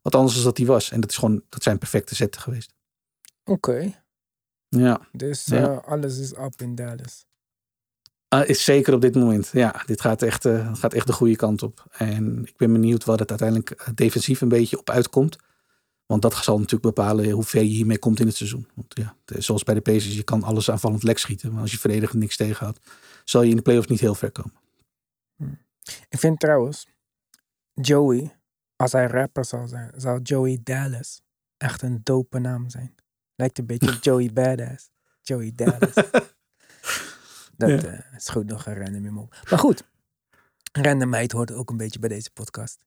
[0.02, 0.90] wat anders dan dat die was.
[0.90, 2.74] En dat, is gewoon, dat zijn perfecte zetten geweest.
[3.44, 4.02] Oké.
[4.68, 5.70] Ja, Dus Ja.
[5.70, 7.24] eh, alles is up in Dallas.
[8.28, 9.50] Ah, is zeker op dit moment.
[9.52, 11.84] Ja, dit gaat echt, eh, gaat echt de goede kant op.
[11.90, 15.36] En ik ben benieuwd wat het uiteindelijk defensief een beetje op uitkomt.
[16.06, 18.68] Want dat zal natuurlijk bepalen hoe ver je hiermee komt in het seizoen.
[18.74, 21.52] Want ja, zoals bij de Pacers, je kan alles aanvallend lek schieten.
[21.52, 22.80] Maar als je verdedigend niks tegenhoudt,
[23.28, 24.54] zal je in de playoffs niet heel ver komen.
[26.08, 26.86] Ik vind trouwens,
[27.74, 28.36] Joey,
[28.76, 31.20] als hij rapper zou zijn, zou Joey Dallas
[31.56, 32.94] echt een dope naam zijn.
[33.34, 34.90] Lijkt een beetje Joey Badass.
[35.20, 35.94] Joey Dallas.
[37.56, 37.82] Dat Ja.
[37.88, 39.36] eh, is goed nog een random in me op.
[39.50, 39.84] Maar goed,
[40.72, 42.78] randomheid hoort ook een beetje bij deze podcast.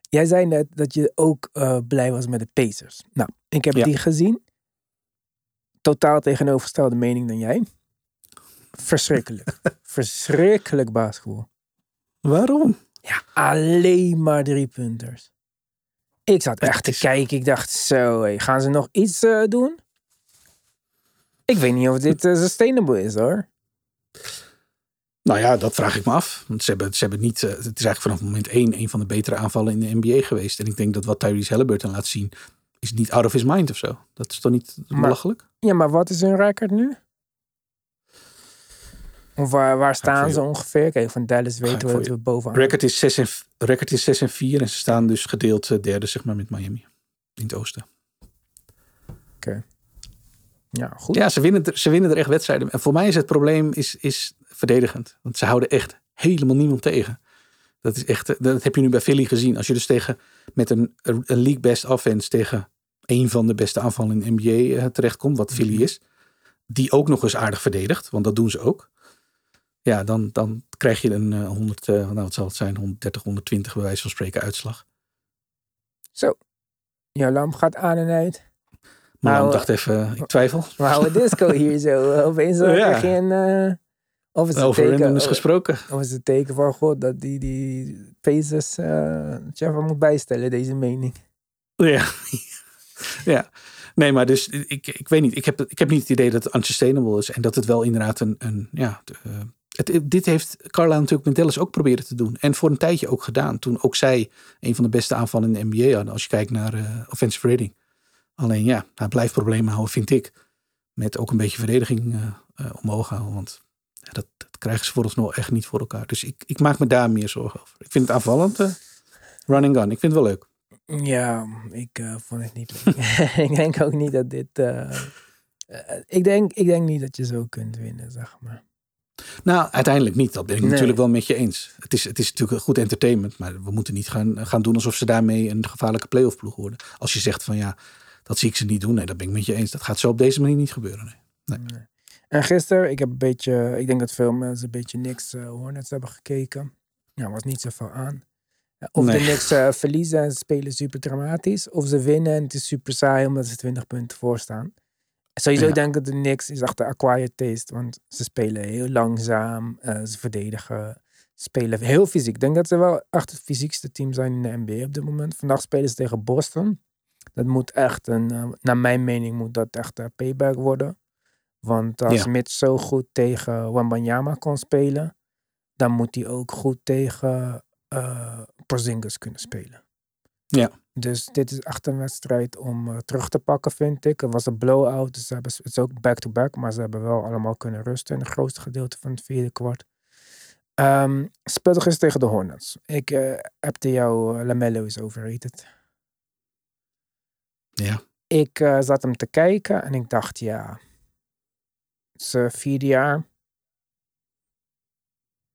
[0.00, 3.02] Jij zei net dat je ook eh, blij was met de Pacers.
[3.12, 3.84] Nou, ik heb Ja.
[3.84, 4.42] die gezien.
[5.80, 7.62] Totaal tegenovergestelde mening dan jij.
[8.82, 9.58] Verschrikkelijk.
[9.82, 11.48] Verschrikkelijk basketbal.
[12.20, 12.76] Waarom?
[13.02, 15.32] Ja, alleen maar drie punters.
[16.24, 17.36] Ik zat echt te kijken.
[17.36, 19.78] Ik dacht, zo, hé, gaan ze nog iets eh, doen?
[21.44, 23.48] Ik weet niet of dit eh, sustainable is, hoor.
[25.22, 26.44] Nou ja, dat vraag ik me af.
[26.48, 27.42] Want ze hebben, ze hebben niet.
[27.42, 30.26] eh, het is eigenlijk vanaf moment één een van de betere aanvallen in de NBA
[30.26, 30.60] geweest.
[30.60, 32.30] En ik denk dat wat Tyrese Halliburton laat zien,
[32.78, 33.98] is niet out of his mind of zo.
[34.14, 35.46] Dat is toch niet Maar- belachelijk?
[35.58, 36.96] Ja, maar wat is hun record nu?
[39.38, 40.92] Of waar, waar staan ze ongeveer?
[40.92, 42.58] Kijk, van Dallas weten we dat we bovenaan...
[42.58, 43.26] Record is 6 en,
[43.58, 46.50] record is 6 en 4 en ze staan dus gedeeld eh, derde, zeg maar, met
[46.50, 46.86] Miami.
[47.34, 47.86] In het oosten.
[50.70, 51.14] Ja, goed.
[51.14, 52.70] Ja, ze winnen, er, ze winnen er echt wedstrijden.
[52.70, 55.18] En voor mij is het probleem is, is verdedigend.
[55.22, 57.20] Want ze houden echt helemaal niemand tegen.
[57.80, 59.56] Dat is echt, eh, dat heb je nu bij Philly gezien.
[59.56, 60.18] Als je dus tegen
[60.54, 62.68] met een, een league best offense tegen
[63.06, 66.00] een van de beste aanvallen in de NBA eh, terechtkomt, wat Philly is,
[66.66, 68.90] die ook nog eens aardig verdedigt, want dat doen ze ook.
[69.82, 73.22] Ja, dan, dan krijg je een eh, 100, eh, nou wat zal het zijn, 130,
[73.22, 74.86] 120 bij wijze van spreken uitslag.
[76.12, 76.34] Zo.
[77.12, 78.46] Jouw lamp gaat aan en uit.
[79.20, 80.64] Maar Nou, ik dacht even, eh, ik twijfel.
[80.76, 82.22] We houden disco hier zo.
[82.22, 82.58] Opeens
[83.06, 83.32] geen...
[83.32, 83.72] eh,
[84.32, 85.78] of is het Over teken, randomness of- gesproken.
[85.90, 91.14] Of is het teken van God dat die, die eh Jeffer moet bijstellen, deze mening.
[91.76, 92.06] Ja.
[93.34, 93.50] ja.
[93.94, 95.36] Nee, maar dus ik, ik weet niet.
[95.36, 97.30] Ik heb, ik heb niet het idee dat het unsustainable is.
[97.30, 98.34] En dat het wel inderdaad een.
[98.38, 99.40] een ja, de, eh,
[100.02, 102.36] dit heeft Carla natuurlijk met Dallas ook proberen te doen.
[102.40, 103.58] En voor een tijdje ook gedaan.
[103.58, 106.12] Toen ook zij een van de beste aanvallen in de NBA hadden.
[106.12, 107.74] Als je kijkt naar eh, offensive rating.
[108.34, 110.32] Alleen ja, hij blijft problemen houden, vind ik.
[110.92, 113.34] Met ook een beetje verdediging eh, eh, omhoog houden.
[113.34, 113.60] Want
[113.92, 116.06] ja, dat, dat krijgen ze vooralsnog echt niet voor elkaar.
[116.06, 117.74] Dus ik, ik maak me daar meer zorgen over.
[117.78, 118.58] Ik vind het aanvallend.
[119.46, 119.90] run and gun.
[119.90, 120.46] Ik vind het wel leuk.
[121.06, 122.96] Ja, ik vond het niet leuk.
[123.48, 124.62] ik denk ook niet dat dit...
[126.06, 128.66] ik, denk, ik denk niet dat je zo kunt winnen, zeg maar.
[129.44, 130.32] Nou, uiteindelijk niet.
[130.32, 130.70] Dat ben ik Nee.
[130.70, 131.74] natuurlijk wel met je eens.
[131.80, 133.38] Het is, het is natuurlijk goed entertainment.
[133.38, 136.78] Maar we moeten niet gaan, gaan doen alsof ze daarmee een gevaarlijke playoff ploeg worden.
[136.98, 137.76] Als je zegt van ja,
[138.22, 138.94] dat zie ik ze niet doen.
[138.94, 139.70] Nee, dat ben ik met je eens.
[139.70, 141.14] Dat gaat zo op deze manier niet gebeuren.
[141.44, 141.58] Nee.
[142.28, 143.74] En gisteren, ik heb een beetje...
[143.78, 146.72] Ik denk dat veel mensen een beetje niks eh, Hornets hebben gekeken.
[147.14, 148.22] Ja, was niet zoveel aan.
[148.92, 149.18] Of Nee.
[149.18, 151.70] de Knicks eh, verliezen en spelen super dramatisch.
[151.70, 154.72] Of ze winnen en het is super saai omdat ze 20 punten voor staan.
[155.38, 155.72] Sowieso Ja.
[155.72, 157.74] denk ik dat de Knicks is achter acquired taste.
[157.74, 159.78] Want ze spelen heel langzaam.
[159.80, 161.02] eh, ze verdedigen.
[161.34, 162.34] Spelen heel fysiek.
[162.34, 165.04] Ik denk dat ze wel echt het fysiekste team zijn in de NBA op dit
[165.04, 165.36] moment.
[165.36, 166.80] Vandaag spelen ze tegen Boston.
[167.34, 170.98] Dat moet echt een, eh, naar mijn mening moet dat echt een payback worden.
[171.60, 172.30] Want als Ja.
[172.30, 175.16] Mitch zo goed tegen Wembanyama kon spelen,
[175.76, 179.84] dan moet hij ook goed tegen eh Porzingis kunnen spelen.
[180.46, 180.70] Ja.
[180.98, 184.20] Dus dit is echt een wedstrijd om eh, terug te pakken, vind ik.
[184.20, 187.24] Het was een blowout, dus ze hebben, het is ook back-to-back, maar ze hebben wel
[187.24, 189.84] allemaal kunnen rusten in het grootste gedeelte van het vierde kwart.
[190.74, 192.78] Ehm speelde gisteren tegen de Hornets.
[192.84, 195.66] Ik eh appte jou, eh, Lamello is overrated.
[197.70, 198.02] Ja.
[198.26, 200.80] Ik zat hem te kijken en ik dacht, ja,
[202.12, 203.26] zijn vierde jaar.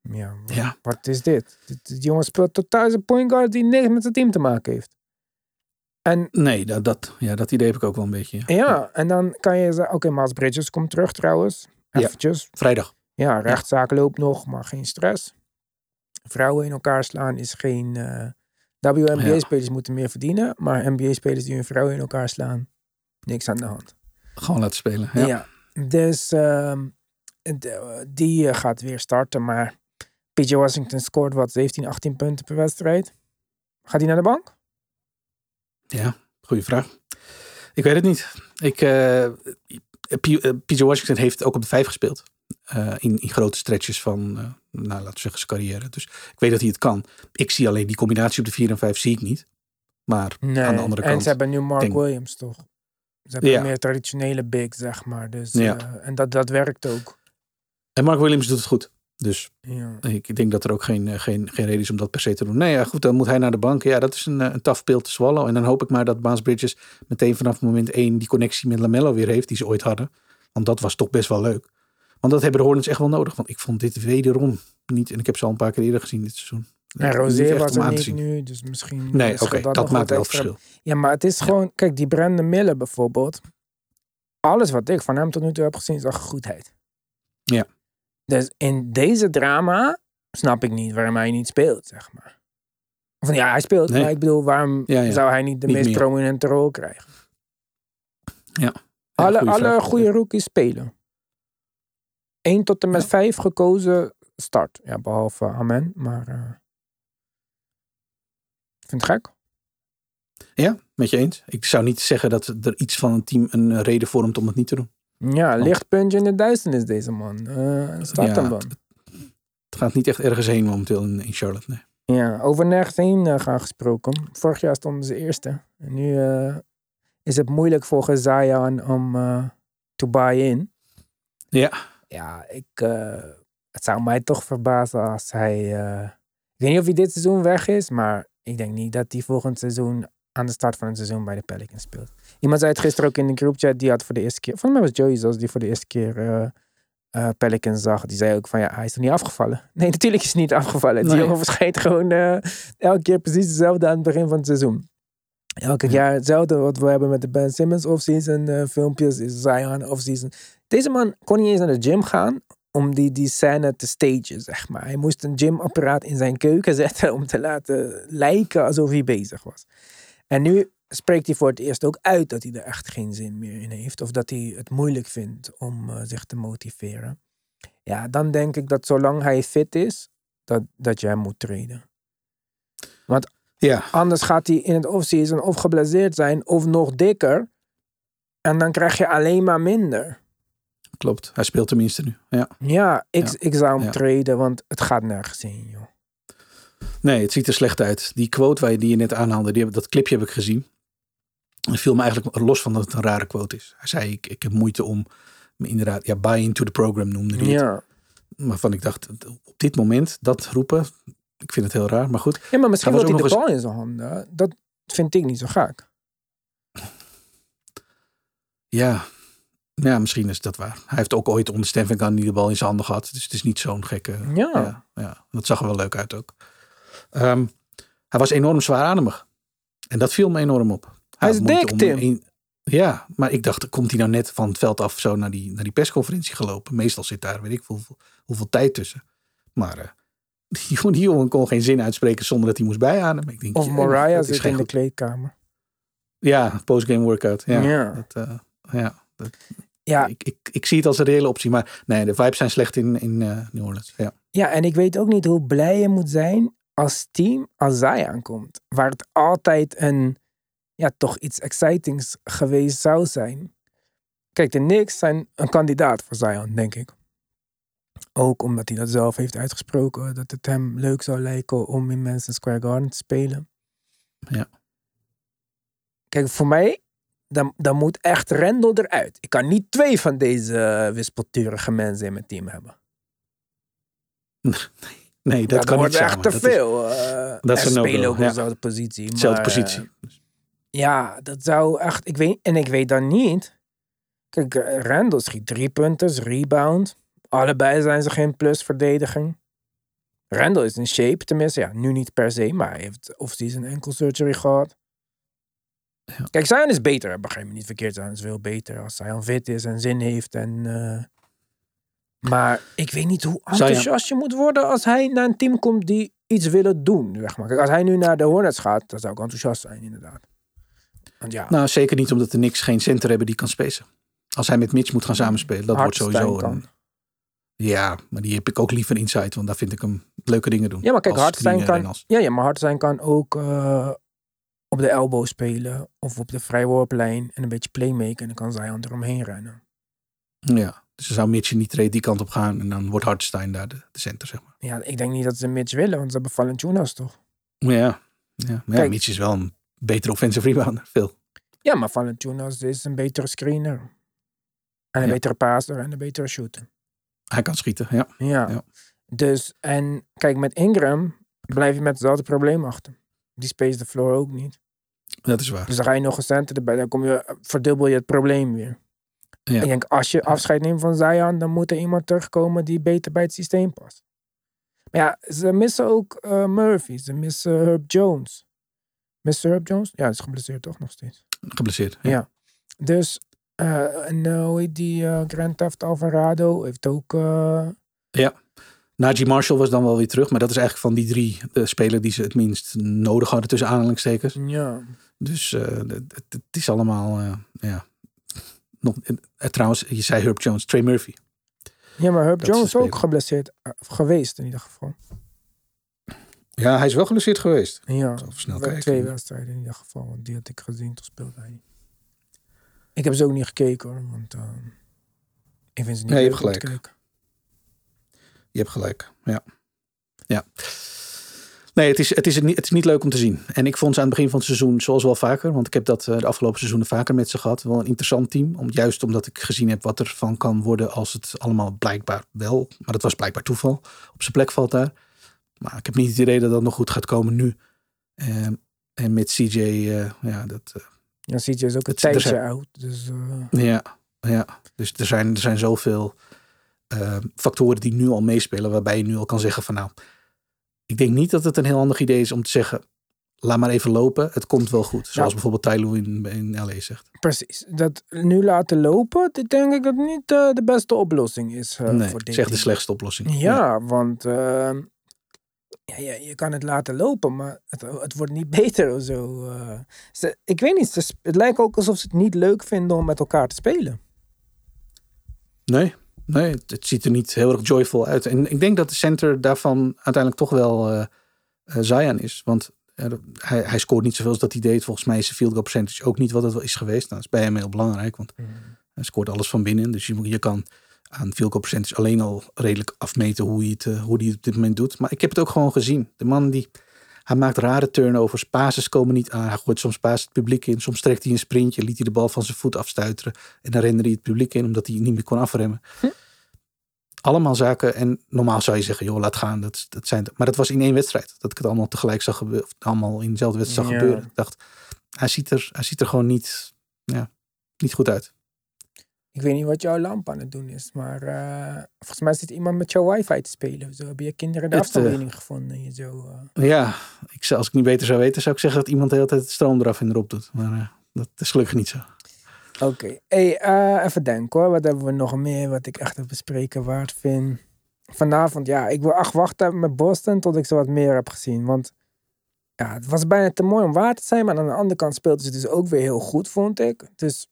[0.02, 0.78] Ja, wa- Ja.
[0.82, 1.60] wat is dit?
[1.66, 1.86] dit?
[1.88, 4.96] Die jongen speelt totaal zijn point guard die niks met zijn team te maken heeft.
[6.04, 8.42] En Nee, dat, dat, ja, dat idee heb ik ook wel een beetje.
[8.46, 8.56] Ja.
[8.56, 11.68] ja, en dan kan je zeggen, oké, Miles Bridges komt terug trouwens.
[11.90, 12.00] Ja.
[12.00, 12.48] Eventjes.
[12.52, 12.96] Vrijdag.
[13.14, 15.34] Ja, rechtszaak loopt nog, maar geen stress.
[16.24, 17.96] Vrouwen in elkaar slaan is geen...
[17.96, 18.28] eh
[18.80, 22.68] WNBA-spelers moeten meer verdienen, maar NBA-spelers die hun vrouwen in elkaar slaan,
[23.20, 23.96] niks aan de hand.
[24.36, 25.10] Gewoon laten spelen.
[25.14, 25.26] Ja.
[25.26, 25.48] Ja,
[25.88, 26.88] dus ehm,
[27.42, 29.78] de- die eh, gaat weer starten, maar
[30.34, 33.14] PJ Washington scoort wat, 17, 18 punten per wedstrijd.
[33.84, 34.56] Gaat hij naar de bank?
[36.02, 36.98] Ja, goede vraag.
[37.74, 38.28] Ik weet het niet.
[38.56, 39.28] Ik, eh,
[40.20, 42.24] P- eh, PJ Washington heeft ook op de vijf gespeeld.
[42.64, 44.34] Eh, in, in grote stretches van,
[44.72, 45.90] nou, laten we zeggen, zijn carrière.
[45.90, 47.04] Dus ik weet dat hij het kan.
[47.32, 49.48] Ik zie alleen die combinatie op de 4 en 5 zie ik niet.
[50.04, 51.24] Maar aan de andere en kant.
[51.24, 52.56] ze hebben nu Mark denk- Williams toch?
[53.24, 53.58] Ze hebben Ja.
[53.60, 55.30] een meer traditionele big, zeg maar.
[55.30, 56.00] Dus, Ja.
[56.02, 57.18] en dat, dat werkt ook.
[57.94, 58.92] En Mark Williams doet het goed.
[59.24, 59.98] Dus Ja.
[60.02, 62.34] ik denk dat er ook geen, eh, geen, geen reden is om dat per se
[62.34, 62.58] te doen.
[62.58, 63.84] Nee, ja, goed, dan moet hij naar de bank.
[63.84, 65.48] Ja, dat is een, eh, een tough pill te swallow.
[65.48, 68.80] En dan hoop ik maar dat Baas Bridges meteen vanaf moment 1 die connectie met
[68.80, 70.12] Lamello weer heeft die ze ooit hadden.
[70.52, 71.70] Want dat was toch best wel leuk.
[72.20, 73.36] Want dat hebben de Hornets echt wel nodig.
[73.36, 75.12] Want ik vond dit wederom niet.
[75.12, 76.66] En ik heb ze al een paar keer eerder gezien dit seizoen.
[76.88, 79.10] Rozier echt was er niet nu, dus misschien...
[79.12, 80.42] Nee, oké, dat, maakt wel extra.
[80.42, 80.58] verschil.
[80.84, 81.72] Ja, maar het is gewoon...
[81.76, 83.40] Kijk, die Brandon Miller bijvoorbeeld.
[84.40, 86.74] Alles wat ik van hem tot nu toe heb gezien is echt goedheid.
[87.44, 87.66] Ja.
[88.26, 89.98] Dus in deze drama
[90.32, 92.42] snap ik niet waarom hij niet speelt, zeg maar.
[93.20, 94.02] Of ja, hij speelt, Nee.
[94.02, 95.12] maar ik bedoel, waarom Ja, ja.
[95.12, 95.98] zou hij niet de Niet meest meer.
[95.98, 97.12] prominente rol krijgen?
[98.54, 98.74] Ja,
[99.16, 100.94] alle goeie alle goede rookies spelen.
[102.42, 103.08] 1 tot en met Ja.
[103.08, 104.80] 5 gekozen start.
[104.84, 106.28] Ja, behalve Amen, maar...
[108.80, 109.32] ik vind het gek.
[110.54, 111.44] Ja, met je eens.
[111.46, 114.56] Ik zou niet zeggen dat er iets van een team een reden vormt om het
[114.56, 114.92] niet te doen.
[115.30, 117.48] Ja, lichtpuntje in de duisternis deze man.
[117.48, 118.62] Eh start Ja, hem dan.
[119.70, 121.66] Het gaat niet echt ergens heen momenteel in, in Charlotte.
[121.70, 122.18] Nee.
[122.18, 124.30] Ja, over nergens heen eh, gaan gesproken.
[124.32, 125.62] Vorig jaar stonden ze eerste.
[125.78, 126.58] En nu eh,
[127.24, 129.44] is het moeilijk voor Zion om eh
[129.96, 130.72] to buy in.
[131.50, 131.72] Ja,
[132.08, 132.66] Ja, ik,
[133.72, 135.60] het zou mij toch verbazen als hij...
[136.54, 139.22] ik weet niet of hij dit seizoen weg is, maar ik denk niet dat hij
[139.22, 142.12] volgend seizoen aan de start van het seizoen bij de Pelicans speelt.
[142.44, 144.58] Iemand zei het gisteren ook in de groupchat, die had voor de eerste keer...
[144.58, 146.46] Volgens mij was Joey zoals die voor de eerste keer eh
[147.14, 148.06] eh, Pelicans zag.
[148.06, 149.62] Die zei ook van, ja, hij is er niet afgevallen.
[149.74, 151.04] Nee, natuurlijk is hij niet afgevallen.
[151.04, 151.22] Die Nee.
[151.22, 152.38] jongen verschijnt gewoon eh,
[152.78, 154.90] elke keer precies hetzelfde aan het begin van het seizoen.
[155.54, 160.32] Elke jaar hetzelfde wat we hebben met de Ben Simmons offseason filmpjes, is Zion offseason.
[160.68, 162.42] Deze man kon niet eens naar de gym gaan
[162.72, 164.86] om die, die scène te stagen, zeg maar.
[164.86, 169.44] Hij moest een gymapparaat in zijn keuken zetten om te laten lijken alsof hij bezig
[169.44, 169.66] was.
[170.28, 173.38] En nu spreekt hij voor het eerst ook uit dat hij er echt geen zin
[173.38, 174.02] meer in heeft.
[174.02, 177.20] Of dat hij het moeilijk vindt om eh, zich te motiveren.
[177.84, 180.10] Ja, dan denk ik dat zolang hij fit is,
[180.44, 181.84] dat, dat je hem moet treden.
[183.58, 183.84] ja.
[183.92, 187.50] Anders gaat hij in het offseason of geblesseerd zijn of nog dikker.
[188.42, 190.22] En dan krijg je alleen maar minder.
[190.98, 191.32] klopt.
[191.34, 192.16] Hij speelt tenminste nu.
[192.30, 192.48] Ja.
[192.60, 193.34] Ja, ik, Ja.
[193.40, 193.92] ik zou hem Ja.
[193.92, 195.82] treden, want het gaat nergens heen, joh.
[197.02, 198.12] Nee, het ziet er slecht uit.
[198.16, 200.66] Die quote waar je, die je net aanhaalde, die, heb- dat clipje heb ik gezien.
[201.72, 203.74] Het viel me eigenlijk los van dat het een rare quote is.
[203.78, 205.06] Hij zei, ik, ik heb moeite om
[205.56, 207.60] me inderdaad, ja, buy into the program noemde hij het.
[207.60, 207.84] Ja.
[208.48, 209.08] Waarvan ik dacht,
[209.44, 210.86] op dit moment dat roepen,
[211.38, 212.40] ik vind het heel raar, maar goed.
[212.52, 214.28] ja, maar misschien wil was hij de bal in zijn handen.
[214.32, 214.56] Dat
[214.86, 215.92] vind ik niet zo gek.
[218.68, 219.06] Ja,
[219.74, 220.78] ja misschien is dat waar.
[220.86, 223.10] Hij heeft ook ooit onder Stan Van Gundy de bal in zijn handen gehad.
[223.14, 224.12] Dus het is niet zo'n gekke...
[224.34, 224.50] Ja.
[224.54, 225.26] ja, ja.
[225.32, 226.34] Dat zag er wel leuk uit ook.
[227.10, 227.46] Ehm,
[228.10, 229.28] hij was enorm zwaarademig.
[229.88, 231.02] En dat viel me enorm op.
[231.24, 231.98] Hij is dik, Tim.
[231.98, 232.24] een-
[232.64, 235.54] ja, maar ik dacht, komt hij nou net van het veld af zo naar die,
[235.54, 236.76] naar die persconferentie gelopen?
[236.76, 239.04] Meestal zit daar, weet ik hoeveel, hoeveel tijd tussen.
[239.54, 239.88] Maar eh,
[240.70, 243.34] die, die jongen kon geen zin uitspreken zonder dat hij moest bijademen.
[243.34, 245.36] Ik denk, Of Mariah is zit geen in de goed- kleedkamer.
[246.20, 247.44] Ja, postgame workout.
[247.46, 247.92] Ja, Ja.
[248.08, 248.40] Dat, eh,
[248.82, 249.38] ja, dat,
[249.84, 251.50] Ja, ik, ik, ik zie het als een reële optie.
[251.50, 253.94] Maar nee, de vibes zijn slecht in, in eh, New Orleans.
[253.98, 254.12] Ja.
[254.30, 258.08] ja, en ik weet ook niet hoe blij je moet zijn als team als zij
[258.08, 258.60] aankomt.
[258.68, 260.18] Waar het altijd een,
[260.84, 263.54] ja, toch iets excitings geweest zou zijn.
[264.34, 266.92] Kijk, de Knicks zijn een kandidaat voor Zion, denk ik.
[268.14, 270.14] Ook omdat hij dat zelf heeft uitgesproken.
[270.16, 273.50] Dat het hem leuk zou lijken om in Madison Square Garden te spelen.
[274.20, 274.50] Ja.
[276.10, 276.82] Kijk, voor mij,
[277.28, 279.18] dan, dan moet echt Rendel eruit.
[279.20, 282.80] Ik kan niet twee van deze eh, wispelturige mensen in mijn team hebben.
[285.24, 286.90] Nee, dat Ja, kan niet echt te Dat is veel.
[286.90, 288.28] eh dat is no-go, spelen ook op ja.
[288.28, 289.10] dezelfde positie.
[289.12, 289.82] dezelfde maar, positie.
[290.02, 290.10] eh,
[290.78, 292.08] ja, dat zou echt...
[292.08, 293.58] Ik weet, en ik weet dan niet...
[294.30, 296.98] Kijk, eh, Randall schiet drie punten, rebound.
[297.30, 299.38] Allebei zijn ze geen plusverdediging.
[300.28, 301.60] Randall is in shape, tenminste.
[301.60, 304.76] Ja, nu niet per se, maar hij heeft off-season enkel surgery gehad.
[306.04, 306.24] Ja.
[306.30, 307.20] Kijk, Zion is beter.
[307.20, 307.94] Begrijp me niet verkeerd.
[307.94, 310.36] Zion is veel beter als Zion fit is en zin heeft.
[310.36, 311.04] En, eh,
[312.30, 315.88] maar ik weet niet hoe enthousiast je moet worden als hij naar een team komt
[315.88, 317.16] die iets willen doen.
[317.20, 317.48] Zeg maar.
[317.48, 320.32] Kijk, als hij nu naar de Hornets gaat, dan zou ik enthousiast zijn, inderdaad.
[321.28, 323.86] Ja, Nou, zeker niet omdat de Knicks geen center hebben die kan spacen.
[324.36, 326.66] Als hij met Mitch moet gaan samenspelen, dat wordt sowieso een...
[327.56, 330.70] Ja, maar die heb ik ook liever inside, want daar vind ik hem leuke dingen
[330.70, 330.82] doen.
[330.82, 333.90] Ja, maar kijk, en kan, ja, ja, maar Hartenstein kan ook eh,
[334.68, 335.90] op de elbow spelen.
[336.00, 338.16] Of op de vrijworplijn en een beetje playmaken.
[338.18, 339.64] En dan kan Zion eromheen rennen.
[340.40, 343.52] Ja, dus dan zou Mitchell niet trade die kant op gaan en dan wordt Hartenstein
[343.52, 344.56] daar de, de center, zeg maar.
[344.60, 347.20] Ja, ik denk niet dat ze Mitch willen, want ze hebben Valanciunas toch?
[347.58, 348.02] Ja, ja,
[348.36, 348.90] maar ja Kijk.
[348.90, 349.56] Mitch is wel een
[349.86, 351.12] betere offensive rebounder, veel.
[351.62, 353.92] Ja, maar Valanciunas is een betere screener.
[354.92, 355.14] En een Ja.
[355.14, 356.70] betere passer en een betere shooter.
[357.24, 358.08] Hij kan schieten, ja.
[358.18, 358.50] Ja.
[358.50, 358.62] Ja.
[359.06, 363.00] Dus, en kijk, met Ingram blijf je met hetzelfde probleem achter.
[363.34, 364.60] Die space de floor ook niet.
[365.22, 365.66] Dat is waar.
[365.66, 368.54] Dus dan ga je nog een center erbij, dan kom je, verdubbel je het probleem
[368.54, 368.80] weer.
[369.44, 369.62] Ja.
[369.62, 373.12] Ik denk, als je afscheid neemt van Zion, dan moet er iemand terugkomen die beter
[373.12, 374.04] bij het systeem past.
[374.92, 378.46] Maar ja, ze missen ook eh, Murphy, ze missen Herb Jones.
[379.24, 379.92] Missen Herb Jones?
[379.96, 381.24] Ja, dat is geblesseerd toch nog steeds.
[381.42, 381.98] Geblesseerd.
[382.02, 382.10] Ja.
[382.10, 382.30] Ja.
[382.78, 383.20] Dus,
[383.56, 387.14] en hoe heet die eh, Grand Theft Alvarado heeft ook...
[387.14, 387.68] eh,
[388.96, 391.66] Najee Marshall was dan wel weer terug, maar dat is eigenlijk van die drie de
[391.66, 394.38] speler die ze het minst nodig hadden tussen aanhalingstekens.
[394.48, 394.82] ja,
[395.18, 397.22] Dus het, is allemaal,
[397.54, 397.86] ja.
[398.80, 398.96] Nog,
[399.38, 401.14] trouwens, je zei Herb Jones, Trey Murphy.
[401.98, 404.94] ja, maar Herb Dat is Jones de ook geblesseerd geweest in ieder geval.
[406.56, 407.82] Ja, hij is wel geblesseerd geweest.
[407.86, 408.82] Ja, snel kijken.
[408.82, 410.08] twee wedstrijden in ieder geval.
[410.08, 411.60] Want die had ik gezien, toen speelde hij.
[412.94, 414.42] Ik heb ze ook niet gekeken hoor, want eh,
[415.74, 416.96] ik vind ze niet Nee, je hebt gelijk.
[418.52, 419.44] Je hebt gelijk, ja.
[420.26, 420.46] Ja.
[421.74, 423.40] Nee, het is, het, is niet, het is niet leuk om te zien.
[423.54, 425.74] En ik vond ze aan het begin van het seizoen, zoals wel vaker, want ik
[425.74, 428.56] heb dat eh, de afgelopen seizoenen vaker met ze gehad, wel een interessant team.
[428.56, 432.24] Om, juist omdat ik gezien heb wat er van kan worden als het allemaal blijkbaar
[432.32, 433.82] wel, maar dat was blijkbaar toeval,
[434.14, 434.94] op zijn plek valt daar.
[435.64, 437.56] Maar ik heb niet het idee dat dat nog goed gaat komen nu.
[438.16, 438.54] Ehm,
[438.94, 440.82] en met CJ, eh, ja, dat, eh,
[441.22, 442.68] Ja, CJ is ook een Het- tijdje zijn- oud.
[442.72, 443.10] Dus
[443.52, 443.84] eh, ja,
[444.20, 444.46] ja.
[444.76, 446.16] Dus er zijn, er zijn zoveel
[446.88, 449.90] eh, factoren die nu al meespelen, waarbij je nu al kan zeggen van nou,
[450.86, 452.82] ik denk niet dat het een heel handig idee is om te zeggen,
[453.36, 455.08] laat maar even lopen, het komt wel goed.
[455.08, 455.32] Zoals Nou.
[455.32, 457.10] bijvoorbeeld Tyloo in, in LA zegt.
[457.20, 457.66] precies.
[457.70, 462.24] Dat nu laten lopen, dit denk ik dat niet de beste oplossing is nee, voor
[462.24, 463.40] dit echt de slechtste oplossing.
[463.40, 464.72] Ja, want eh,
[465.86, 469.46] ja, ja, je kan het laten lopen, maar het, het wordt niet beter of zo.
[469.50, 469.80] eh.
[470.12, 473.06] Ze, ik weet niet, ze, het lijkt ook alsof ze het niet leuk vinden om
[473.06, 474.00] met elkaar te spelen.
[475.66, 475.94] Nee,
[476.26, 478.26] nee het, het ziet er niet heel erg joyful uit.
[478.26, 481.06] En ik denk dat de center daarvan uiteindelijk toch wel eh
[481.64, 482.42] eh, Zion is.
[482.46, 482.70] Want
[483.38, 484.84] hij, hij scoort niet zoveel als dat hij deed.
[484.84, 487.10] Volgens mij is zijn field goal percentage ook niet wat het wel is geweest.
[487.10, 488.34] Nou, dat is bij hem heel belangrijk, want
[488.94, 489.92] hij scoort alles van binnen.
[489.92, 490.66] Dus je, moet- je kan
[491.14, 494.44] aan goal percentage alleen al redelijk afmeten hoe hij, het, eh, hoe hij het op
[494.44, 495.00] dit moment doet.
[495.00, 496.10] Maar ik heb het ook gewoon gezien.
[496.18, 496.70] De man die...
[497.24, 498.44] Hij maakt rare turnovers.
[498.44, 499.48] Passes komen niet aan.
[499.48, 500.82] Hij gooit soms paas het publiek in.
[500.82, 501.84] Soms trekt hij een sprintje.
[501.84, 503.34] Liet hij de bal van zijn voet afstuiteren.
[503.62, 505.82] En dan rende hij het publiek in omdat hij niet meer kon afremmen.
[507.22, 507.96] Allemaal zaken.
[507.96, 509.62] En normaal zou je zeggen, joh, laat gaan.
[509.62, 511.36] Dat, dat zijn, maar dat was in één wedstrijd.
[511.38, 512.66] Dat ik het allemaal tegelijk zag gebeuren.
[512.66, 514.02] Of allemaal in dezelfde wedstrijd zag Ja.
[514.04, 514.26] gebeuren.
[514.30, 514.64] Ik dacht,
[515.18, 517.30] hij ziet er, hij ziet er gewoon niet, ja,
[517.78, 518.33] niet goed uit.
[519.34, 522.50] Ik weet niet wat jouw lamp aan het doen is, maar eh, volgens mij zit
[522.52, 523.94] iemand met jouw wifi te spelen.
[523.94, 525.84] Zo heb je kinderen de Het, afstandsbediening gevonden.
[525.84, 526.68] Je zo, eh.
[526.68, 526.96] Ja,
[527.32, 529.42] ik, als ik niet beter zou weten, zou ik zeggen dat iemand de hele tijd
[529.42, 530.50] de stroom eraf en erop doet.
[530.54, 531.98] Maar eh, dat is gelukkig niet zo.
[532.80, 534.70] Oké, hey, eh, even denken hoor.
[534.70, 537.60] Wat hebben we nog meer wat ik echt het bespreken waard vind?
[538.02, 541.66] Vanavond, ja, ik wil echt wachten met Boston tot ik ze wat meer heb gezien.
[541.66, 541.92] Want
[542.76, 544.46] ja, het was bijna te mooi om waar te zijn.
[544.46, 547.10] Maar aan de andere kant speelden ze dus ook weer heel goed, vond ik.
[547.16, 547.48] Dus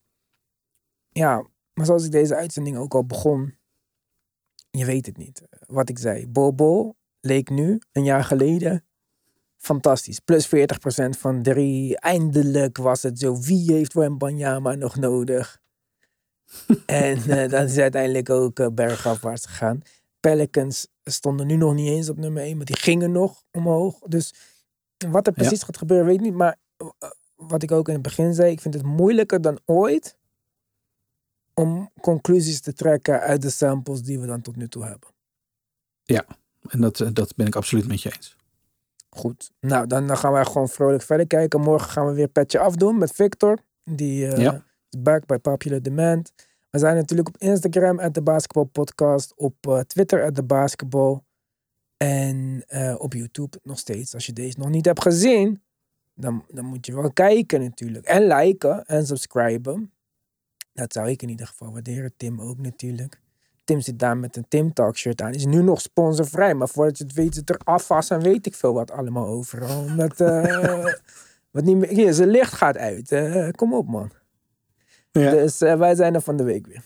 [1.10, 3.56] ja, maar zoals ik deze uitzending ook al begon.
[4.72, 5.42] Je weet het niet.
[5.68, 6.28] Wat ik zei.
[6.28, 8.86] Bobo leek nu, een jaar geleden,
[9.58, 10.20] fantastisch.
[10.20, 10.50] Plus 40%
[11.10, 12.00] van drie.
[12.00, 13.40] Eindelijk was het zo.
[13.40, 15.62] Wie heeft Wembanyama nog nodig?
[16.86, 19.82] en eh, dat is uiteindelijk ook eh, bergafwaarts gegaan.
[20.20, 24.00] Pelicans stonden nu nog niet eens op nummer 1, maar die gingen nog omhoog.
[24.00, 24.34] Dus
[25.10, 26.34] wat er precies gaat gebeuren, weet ik niet.
[26.34, 30.18] Maar eh, wat ik ook in het begin zei, ik vind het moeilijker dan ooit
[31.62, 35.10] om conclusies te trekken uit de samples die we dan tot nu toe hebben.
[36.70, 38.36] En dat, eh, dat ben ik absoluut met je eens.
[39.10, 39.52] Goed.
[39.60, 41.62] Nou, dan, dan gaan wij gewoon vrolijk verder kijken.
[41.62, 43.58] Morgen gaan we weer petje afdoen met Victor.
[43.84, 44.64] Die eh, Ja.
[44.90, 46.34] is back by Popular Demand.
[46.70, 49.34] We zijn natuurlijk op Instagram, at de Basketball Podcast.
[49.36, 51.20] Op eh, Twitter, at de Basketball.
[51.98, 52.64] En
[52.98, 54.14] op YouTube nog steeds.
[54.14, 55.64] Als je deze nog niet hebt gezien,
[56.14, 58.06] dan, dan moet je wel kijken natuurlijk.
[58.06, 59.94] En liken en subscriben.
[60.74, 62.14] Dat zou ik in ieder geval waarderen.
[62.18, 63.20] Tim ook natuurlijk.
[63.64, 65.34] Tim zit daar met een Tim Talk shirt aan.
[65.34, 66.54] Is nu nog sponsorvrij.
[66.54, 69.84] Maar voordat je het weet zit er afwas en weet ik veel wat allemaal overal.
[69.84, 70.86] Omdat, eh,
[71.52, 73.12] wat niet meer, hier, zijn licht gaat uit.
[73.12, 74.12] Eh, kom op man.
[75.12, 75.32] Ja.
[75.32, 76.84] Dus eh, wij zijn er van de week weer.